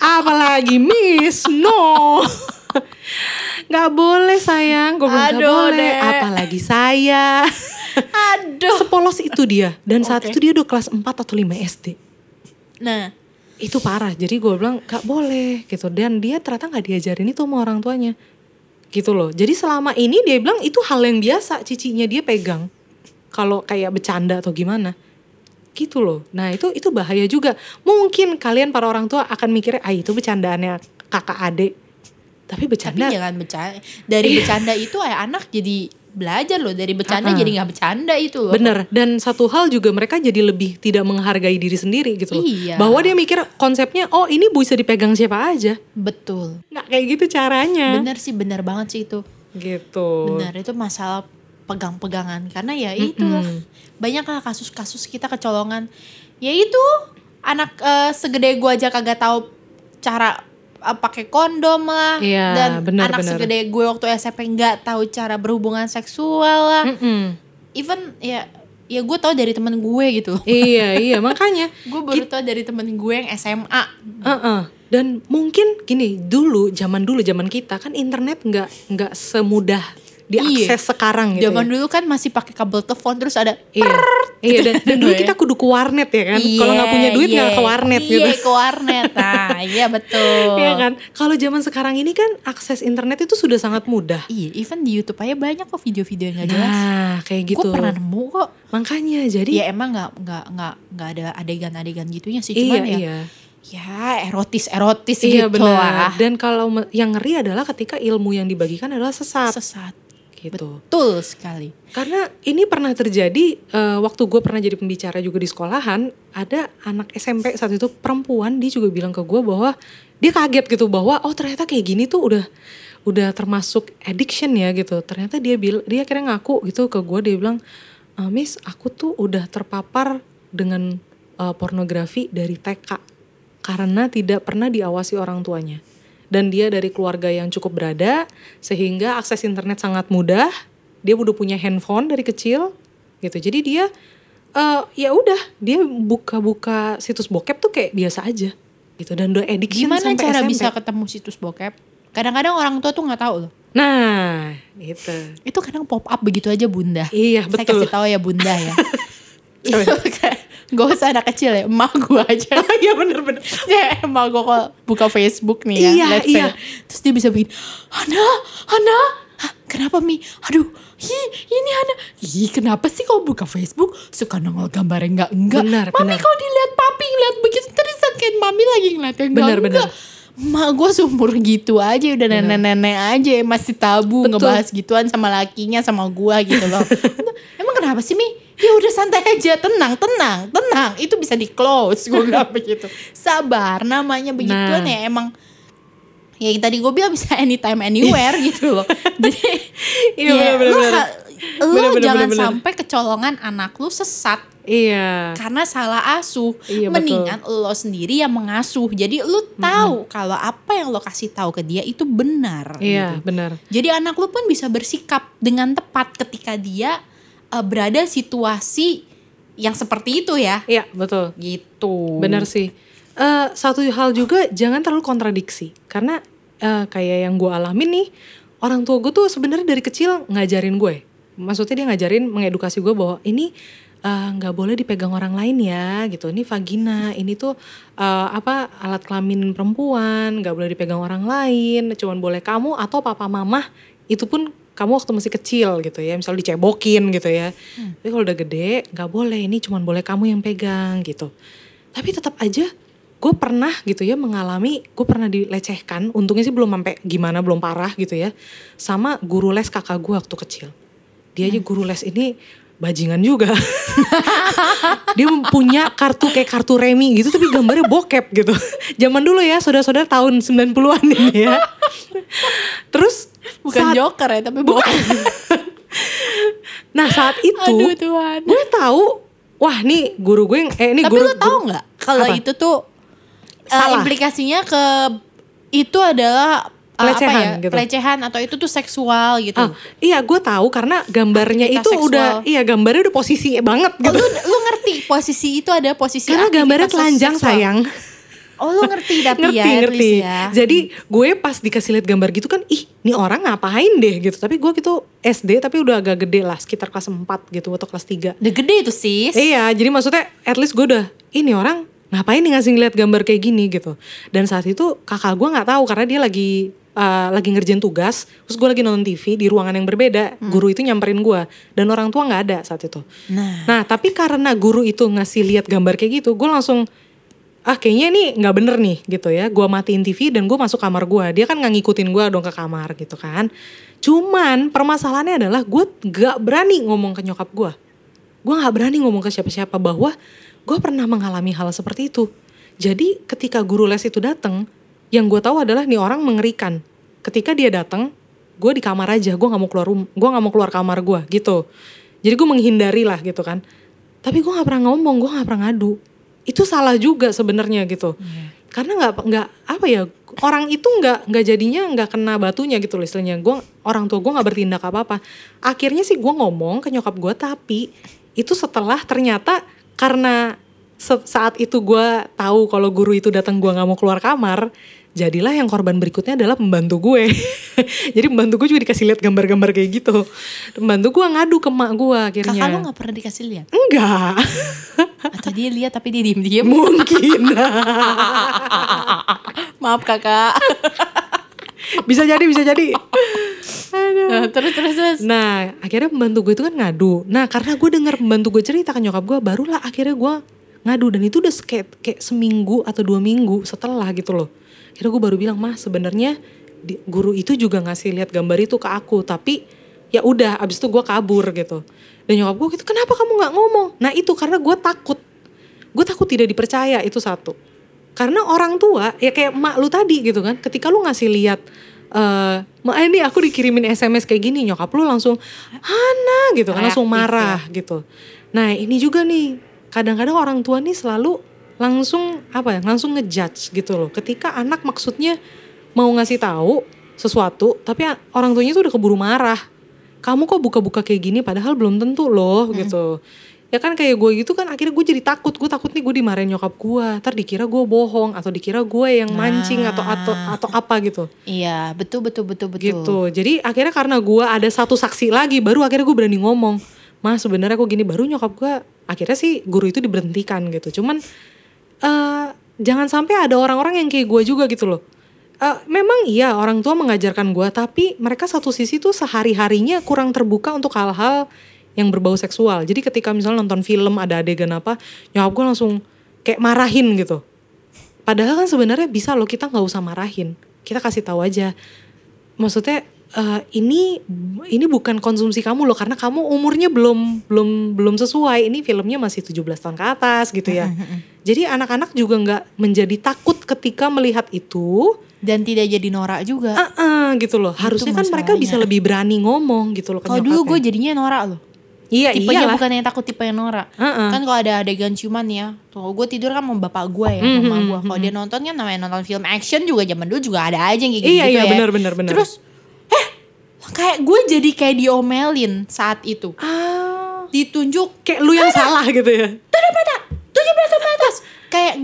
[0.00, 2.24] apalagi miss, no.
[3.70, 5.92] nggak boleh sayang, gue bilang nggak boleh.
[5.94, 6.08] Dek.
[6.08, 7.44] Apalagi saya.
[8.34, 8.78] Aduh.
[8.80, 9.76] Sepolos itu dia.
[9.84, 10.32] Dan saat Oke.
[10.32, 11.86] itu dia udah kelas 4 atau 5 SD.
[12.80, 13.12] Nah,
[13.60, 17.60] itu parah jadi gue bilang gak boleh gitu dan dia ternyata nggak diajarin itu sama
[17.60, 18.16] orang tuanya
[18.88, 22.72] gitu loh jadi selama ini dia bilang itu hal yang biasa cicinya dia pegang
[23.30, 24.96] kalau kayak bercanda atau gimana
[25.74, 27.54] gitu loh nah itu itu bahaya juga
[27.86, 30.78] mungkin kalian para orang tua akan mikirnya ah itu bercandaannya
[31.10, 31.72] kakak adik
[32.50, 33.78] tapi tapi bercanda jangan bercanda.
[34.10, 36.74] Dari bercanda itu ya anak jadi belajar loh.
[36.74, 37.38] Dari bercanda Ah-ah.
[37.38, 38.52] jadi nggak bercanda itu loh.
[38.52, 42.44] Bener, dan satu hal juga mereka jadi lebih tidak menghargai diri sendiri gitu loh.
[42.44, 42.74] Iya.
[42.74, 45.78] Bahwa dia mikir konsepnya, oh ini bisa dipegang siapa aja.
[45.94, 46.58] Betul.
[46.74, 47.94] Nggak kayak gitu caranya.
[48.02, 49.22] Bener sih, bener banget sih itu.
[49.54, 50.10] Gitu.
[50.34, 51.22] Bener itu masalah
[51.70, 53.46] pegang-pegangan karena ya itulah
[54.02, 55.86] banyak lah kasus-kasus kita kecolongan.
[56.42, 56.82] Ya itu
[57.40, 59.46] anak eh, segede gua aja kagak tahu
[60.02, 60.42] cara
[60.82, 63.30] eh, pakai kondom lah Iya, dan benar, anak benar.
[63.38, 66.84] segede gue waktu SMP nggak tahu cara berhubungan seksual lah.
[66.90, 67.38] Mm-mm.
[67.70, 68.50] Even ya
[68.90, 70.34] ya gue tahu dari temen gue gitu.
[70.42, 71.70] iya iya makanya.
[71.92, 73.82] gue baru tahu dari temen gue yang SMA.
[74.26, 74.66] Uh-uh.
[74.90, 79.84] Dan mungkin gini dulu zaman dulu zaman kita kan internet nggak nggak semudah
[80.30, 81.42] diakses sekarang gitu.
[81.42, 81.46] Iya.
[81.50, 81.70] Zaman ya.
[81.74, 83.90] dulu kan masih pakai kabel telepon terus ada Iya.
[84.40, 85.20] Iya dan, dan dulu Iya.
[85.26, 86.40] kita kudu ke warnet ya kan.
[86.40, 87.58] Kalau nggak punya duit nggak iya.
[87.58, 88.30] ke warnet iya, gitu.
[88.40, 89.10] ke warnet.
[89.12, 90.46] Nah, iya betul.
[90.56, 90.92] Iya kan.
[91.12, 94.22] Kalau zaman sekarang ini kan akses internet itu sudah sangat mudah.
[94.30, 96.72] Iya, even di YouTube aja banyak kok video-video yang gak jelas.
[96.72, 97.66] Nah kayak gitu.
[97.66, 98.48] Gue pernah nemu kok.
[98.70, 99.50] Makanya jadi.
[99.50, 103.16] Ya emang nggak nggak nggak nggak ada adegan-adegan gitunya sih, iya cuman ya iya.
[103.60, 106.08] ya erotis erotis Iya gitu benar.
[106.08, 106.12] lah.
[106.16, 109.92] Dan kalau yang ngeri adalah ketika ilmu yang dibagikan adalah sesat Sesat.
[110.40, 110.80] Gitu.
[110.80, 111.70] Betul sekali.
[111.92, 117.12] Karena ini pernah terjadi eh, waktu gue pernah jadi pembicara juga di sekolahan, ada anak
[117.14, 119.76] SMP saat itu perempuan dia juga bilang ke gue bahwa
[120.20, 122.44] dia kaget gitu bahwa oh ternyata kayak gini tuh udah
[123.04, 125.00] udah termasuk addiction ya gitu.
[125.04, 127.60] Ternyata dia bil dia akhirnya ngaku gitu ke gue dia bilang,
[128.16, 130.96] "Eh, Miss aku tuh udah terpapar dengan
[131.40, 133.10] eh, pornografi dari TK
[133.60, 135.78] karena tidak pernah diawasi orang tuanya.
[136.30, 138.24] Dan dia dari keluarga yang cukup berada
[138.62, 140.48] sehingga akses internet sangat mudah.
[141.02, 142.72] Dia udah punya handphone dari kecil
[143.20, 143.36] gitu.
[143.36, 143.84] Jadi dia
[144.50, 148.50] eh ya udah dia buka-buka situs bokep tuh kayak biasa aja
[148.98, 150.50] gitu dan udah addiction Gimana sampai cara SMP.
[150.50, 151.72] bisa ketemu situs bokep?
[152.10, 153.50] Kadang-kadang orang tua tuh nggak tahu loh.
[153.70, 154.50] Nah,
[154.82, 155.14] itu.
[155.46, 157.06] Itu kadang pop up begitu aja bunda.
[157.14, 157.86] Iya, Saya betul.
[157.86, 158.74] kasih tahu ya bunda ya.
[160.70, 162.54] Gak usah anak kecil ya, emak gue aja.
[162.82, 163.42] Iya bener-bener.
[163.66, 166.38] ya emak gue kalau buka Facebook nih ya, Iya, let's say.
[166.38, 166.46] iya.
[166.86, 167.50] Terus dia bisa bikin,
[167.90, 168.24] Hana,
[168.66, 168.98] Hana,
[169.36, 170.20] Hah, kenapa Mi?
[170.46, 171.94] Aduh, hi, ini Hana.
[172.20, 175.62] Ih, kenapa sih kalau buka Facebook suka nongol gambar yang enggak enggak?
[175.64, 176.18] Benar, Mami benar.
[176.20, 179.76] kalau dilihat papi ngeliat begitu terus kan Mami lagi ngeliat yang enggak Benar, benar.
[179.80, 179.90] enggak.
[180.40, 184.38] Mak gue seumur gitu aja udah nenek-nenek aja masih tabu Betul.
[184.38, 186.80] ngebahas gituan sama lakinya sama gua gitu loh.
[187.60, 188.24] Emang kenapa sih Mi?
[188.64, 190.92] Ya udah santai aja, tenang, tenang, tenang.
[190.96, 192.84] Itu bisa di close, gue bilang begitu.
[193.10, 194.90] Sabar, namanya begituan Nah.
[194.90, 195.32] ya emang.
[196.36, 198.86] Ya yang tadi gue bilang bisa anytime anywhere gitu loh.
[199.16, 199.40] Jadi
[200.14, 200.92] Iya, ya, lu, bener.
[200.94, 201.12] ha-
[201.62, 202.40] lu Bener-bener, jangan bener-bener.
[202.42, 205.32] sampai kecolongan anak lu sesat Iya.
[205.34, 206.52] karena salah asuh.
[206.64, 206.94] Iya, betul.
[206.94, 208.88] Mendingan lo sendiri yang mengasuh.
[208.88, 212.76] Jadi lu tahu kalau apa yang lo kasih tahu ke dia itu benar.
[212.76, 213.24] Iya, gitu.
[213.24, 213.50] benar.
[213.66, 217.00] Jadi anak lu pun bisa bersikap dengan tepat ketika dia
[217.50, 219.10] uh, berada situasi
[219.60, 220.64] yang seperti itu ya.
[220.64, 221.36] Iya, betul.
[221.36, 221.94] Gitu.
[222.22, 222.72] Benar sih.
[223.20, 226.24] Eh satu hal juga jangan terlalu kontradiksi karena
[226.62, 228.06] eh, kayak yang gue alamin nih
[228.64, 231.04] orang tua gue tuh sebenarnya dari kecil ngajarin gue.
[231.36, 233.52] Maksudnya dia ngajarin mengedukasi gue bahwa ini
[234.00, 236.32] nggak boleh dipegang orang lain ya gitu.
[236.32, 237.52] Ini vagina, ini tuh
[238.00, 241.92] eh, apa alat kelamin perempuan, nggak boleh dipegang orang lain.
[241.92, 243.68] Cuman boleh kamu atau papa mama.
[244.08, 244.48] Itu pun
[244.80, 247.52] kamu waktu masih kecil gitu ya, misal dicebokin gitu ya.
[248.00, 249.44] Tapi kalau udah gede nggak boleh.
[249.44, 251.28] Ini cuman boleh kamu yang pegang gitu.
[251.92, 252.64] Tapi tetap aja
[253.20, 257.92] gue pernah gitu ya mengalami gue pernah dilecehkan untungnya sih belum sampai gimana belum parah
[258.00, 258.32] gitu ya
[258.80, 260.68] sama guru les kakak gue waktu kecil
[261.36, 262.40] dia aja guru les ini
[262.80, 263.52] bajingan juga.
[265.16, 268.56] Dia punya kartu kayak kartu remi gitu tapi gambarnya bokep gitu.
[268.96, 271.60] Zaman dulu ya saudara-saudara tahun 90-an ini ya.
[272.88, 273.28] Terus
[273.60, 274.88] Bukan saat- joker ya, tapi bukan.
[276.90, 278.40] nah saat itu Aduh Tuhan.
[278.42, 279.22] gue tahu
[279.56, 282.50] wah nih guru gue yang eh ini Tapi guru lu tahu guru- nggak kalau itu
[282.52, 282.76] tuh
[283.68, 284.82] uh, implikasinya ke
[285.72, 286.70] itu adalah
[287.02, 287.52] Pelecehan apa ya?
[287.58, 287.72] gitu.
[287.72, 289.58] Pelecehan atau itu tuh seksual gitu.
[289.58, 292.08] Ah, iya gue tahu karena gambarnya Aktivitas itu seksual.
[292.08, 294.16] udah iya gambarnya udah posisi banget Oh, gitu.
[294.16, 297.52] lu lu ngerti posisi itu ada posisi karena gambarnya telanjang seksual.
[297.52, 297.78] sayang.
[298.56, 300.10] Oh lu ngerti tapi ngerti ya ngerti.
[300.20, 300.40] ya.
[300.54, 304.36] Jadi gue pas dikasih lihat gambar gitu kan, ih, ini orang ngapain deh gitu.
[304.36, 308.04] Tapi gue gitu SD tapi udah agak gede lah, sekitar kelas 4 gitu atau kelas
[308.04, 308.36] 3.
[308.36, 309.32] Udah gede itu sis.
[309.32, 313.40] Iya, jadi maksudnya at least gue udah ini orang ngapain nih ngasih ngeliat gambar kayak
[313.40, 313.96] gini gitu.
[314.28, 318.56] Dan saat itu kakak gue nggak tahu karena dia lagi uh, lagi ngerjain tugas, terus
[318.58, 320.38] gue lagi nonton TV di ruangan yang berbeda.
[320.50, 321.40] Guru itu nyamperin gue
[321.76, 323.02] dan orang tua nggak ada saat itu.
[323.30, 323.66] Nah.
[323.66, 326.86] Nah, tapi karena guru itu ngasih lihat gambar kayak gitu, gue langsung
[327.60, 329.46] ah kayaknya ini nggak bener nih gitu ya.
[329.52, 331.42] Gue matiin TV dan gue masuk kamar gue.
[331.42, 333.52] Dia kan nggak ngikutin gue dong ke kamar gitu kan.
[334.00, 337.72] Cuman permasalahannya adalah gue gak berani ngomong ke nyokap gue.
[338.40, 340.16] Gue gak berani ngomong ke siapa-siapa bahwa
[340.64, 342.32] gue pernah mengalami hal seperti itu.
[342.80, 344.64] Jadi ketika guru les itu datang,
[345.10, 346.82] yang gue tahu adalah nih orang mengerikan.
[347.20, 348.14] Ketika dia datang,
[348.56, 351.20] gue di kamar aja, gue nggak mau keluar rum, gue nggak mau keluar kamar gue
[351.28, 351.66] gitu.
[352.22, 353.60] Jadi gue menghindari lah gitu kan.
[354.20, 355.98] Tapi gue nggak pernah ngomong, gue nggak pernah ngadu.
[356.46, 358.16] Itu salah juga sebenarnya gitu.
[358.70, 360.06] Karena nggak nggak apa ya
[360.46, 363.42] orang itu nggak nggak jadinya nggak kena batunya gitu loh istilahnya.
[363.42, 365.16] Gue orang tua gue nggak bertindak apa apa.
[365.58, 367.80] Akhirnya sih gue ngomong ke nyokap gue tapi
[368.38, 369.66] itu setelah ternyata
[369.98, 370.54] karena
[371.00, 374.68] saat itu gue tahu kalau guru itu datang gue nggak mau keluar kamar
[375.10, 377.34] jadilah yang korban berikutnya adalah pembantu gue
[378.16, 380.22] jadi pembantu gue juga dikasih lihat gambar-gambar kayak gitu
[380.78, 383.66] pembantu gue ngadu ke mak gue akhirnya Kakak lu gak pernah dikasih lihat?
[383.70, 384.34] enggak
[385.20, 386.64] Atau dia lihat tapi dia diem-diem?
[386.64, 387.40] mungkin
[389.82, 390.60] Maaf kakak.
[392.08, 392.92] bisa jadi bisa jadi
[393.90, 394.28] Aduh.
[394.30, 395.18] Nah, terus terus terus.
[395.26, 397.26] Nah akhirnya pembantu gue itu kan ngadu.
[397.26, 400.34] Nah karena gue dengar pembantu gue cerita ke nyokap gue, barulah akhirnya gue
[400.86, 404.48] ngadu dan itu udah kayak, kayak seminggu atau dua minggu setelah gitu loh.
[404.94, 406.40] Akhirnya gue baru bilang mah sebenarnya
[407.04, 409.64] guru itu juga ngasih lihat gambar itu ke aku, tapi
[410.10, 411.84] ya udah abis itu gue kabur gitu.
[412.24, 413.88] Dan nyokap gue gitu, kenapa kamu nggak ngomong?
[414.00, 415.18] Nah itu karena gue takut,
[415.90, 417.54] gue takut tidak dipercaya itu satu.
[418.14, 421.60] Karena orang tua ya kayak emak lu tadi gitu kan, ketika lu ngasih lihat
[422.10, 425.38] eh "Ma, ini aku dikirimin SMS kayak gini nyokap lu langsung
[425.78, 428.02] Hana gitu kan langsung marah gitu.
[428.50, 429.62] Nah ini juga nih
[429.94, 431.38] kadang-kadang orang tua nih selalu
[431.80, 434.12] langsung apa ya langsung ngejudge gitu loh.
[434.12, 435.40] Ketika anak maksudnya
[435.96, 436.84] mau ngasih tahu
[437.16, 438.04] sesuatu tapi
[438.36, 439.58] orang tuanya tuh udah keburu marah.
[440.20, 443.24] Kamu kok buka-buka kayak gini padahal belum tentu loh gitu.
[443.70, 445.56] Ya kan kayak gue gitu kan akhirnya gue jadi takut.
[445.56, 447.06] Gue takut nih gue dimarahin nyokap gue.
[447.24, 451.32] Ntar dikira gue bohong atau dikira gue yang mancing atau atau atau apa gitu.
[451.48, 452.84] Iya, betul betul betul betul.
[452.84, 453.18] gitu.
[453.32, 456.76] Jadi akhirnya karena gue ada satu saksi lagi baru akhirnya gue berani ngomong
[457.24, 458.04] mas sebenarnya aku gini?
[458.04, 458.72] Baru nyokap gue
[459.08, 461.00] akhirnya sih guru itu diberhentikan gitu.
[461.00, 461.22] Cuman
[462.00, 462.46] eh
[462.80, 465.02] jangan sampai ada orang-orang yang kayak gue juga gitu loh
[465.60, 470.32] Eh, memang iya orang tua mengajarkan gue tapi mereka satu sisi tuh sehari harinya kurang
[470.32, 471.52] terbuka untuk hal-hal
[472.00, 474.96] yang berbau seksual jadi ketika misalnya nonton film ada adegan apa
[475.36, 475.92] nyokap gue langsung
[476.48, 477.44] kayak marahin gitu
[478.30, 480.54] Padahal kan sebenarnya bisa loh kita nggak usah marahin.
[480.86, 481.74] Kita kasih tahu aja.
[482.60, 483.02] Maksudnya
[483.34, 484.22] eh, ini
[484.70, 488.70] ini bukan konsumsi kamu loh karena kamu umurnya belum belum belum sesuai.
[488.70, 490.86] Ini filmnya masih 17 tahun ke atas gitu ya.
[491.40, 495.16] Jadi anak-anak juga nggak menjadi takut ketika melihat itu.
[495.40, 496.76] Dan tidak jadi norak juga.
[496.76, 497.72] Ah, ah, gitu loh.
[497.72, 501.60] Harusnya kan mereka bisa lebih berani ngomong gitu loh Kalau dulu gue jadinya norak loh.
[502.10, 502.74] Iya Tipenya iyalah.
[502.74, 503.86] bukan yang takut tipe yang norak.
[503.94, 504.28] Heeh.
[504.28, 505.78] Kan kalau ada adegan ciuman ya.
[505.88, 507.98] Tuh gue tidur kan sama bapak gue ya, Mhm, mama gue.
[508.04, 511.14] Kalau dia nonton kan namanya nonton film action juga zaman dulu juga ada aja yang
[511.14, 511.70] kayak Iya, gitu iya, ya.
[511.72, 512.30] benar, benar, benar.
[512.34, 512.50] Terus
[513.08, 513.26] eh
[513.88, 516.52] kayak gue jadi kayak diomelin saat itu.
[516.58, 519.48] Ah, Ditunjuk kayak lu yang salah gitu ya.
[519.56, 519.70] 17
[520.90, 521.34] tahun ke atas.
[521.70, 521.94] Kayak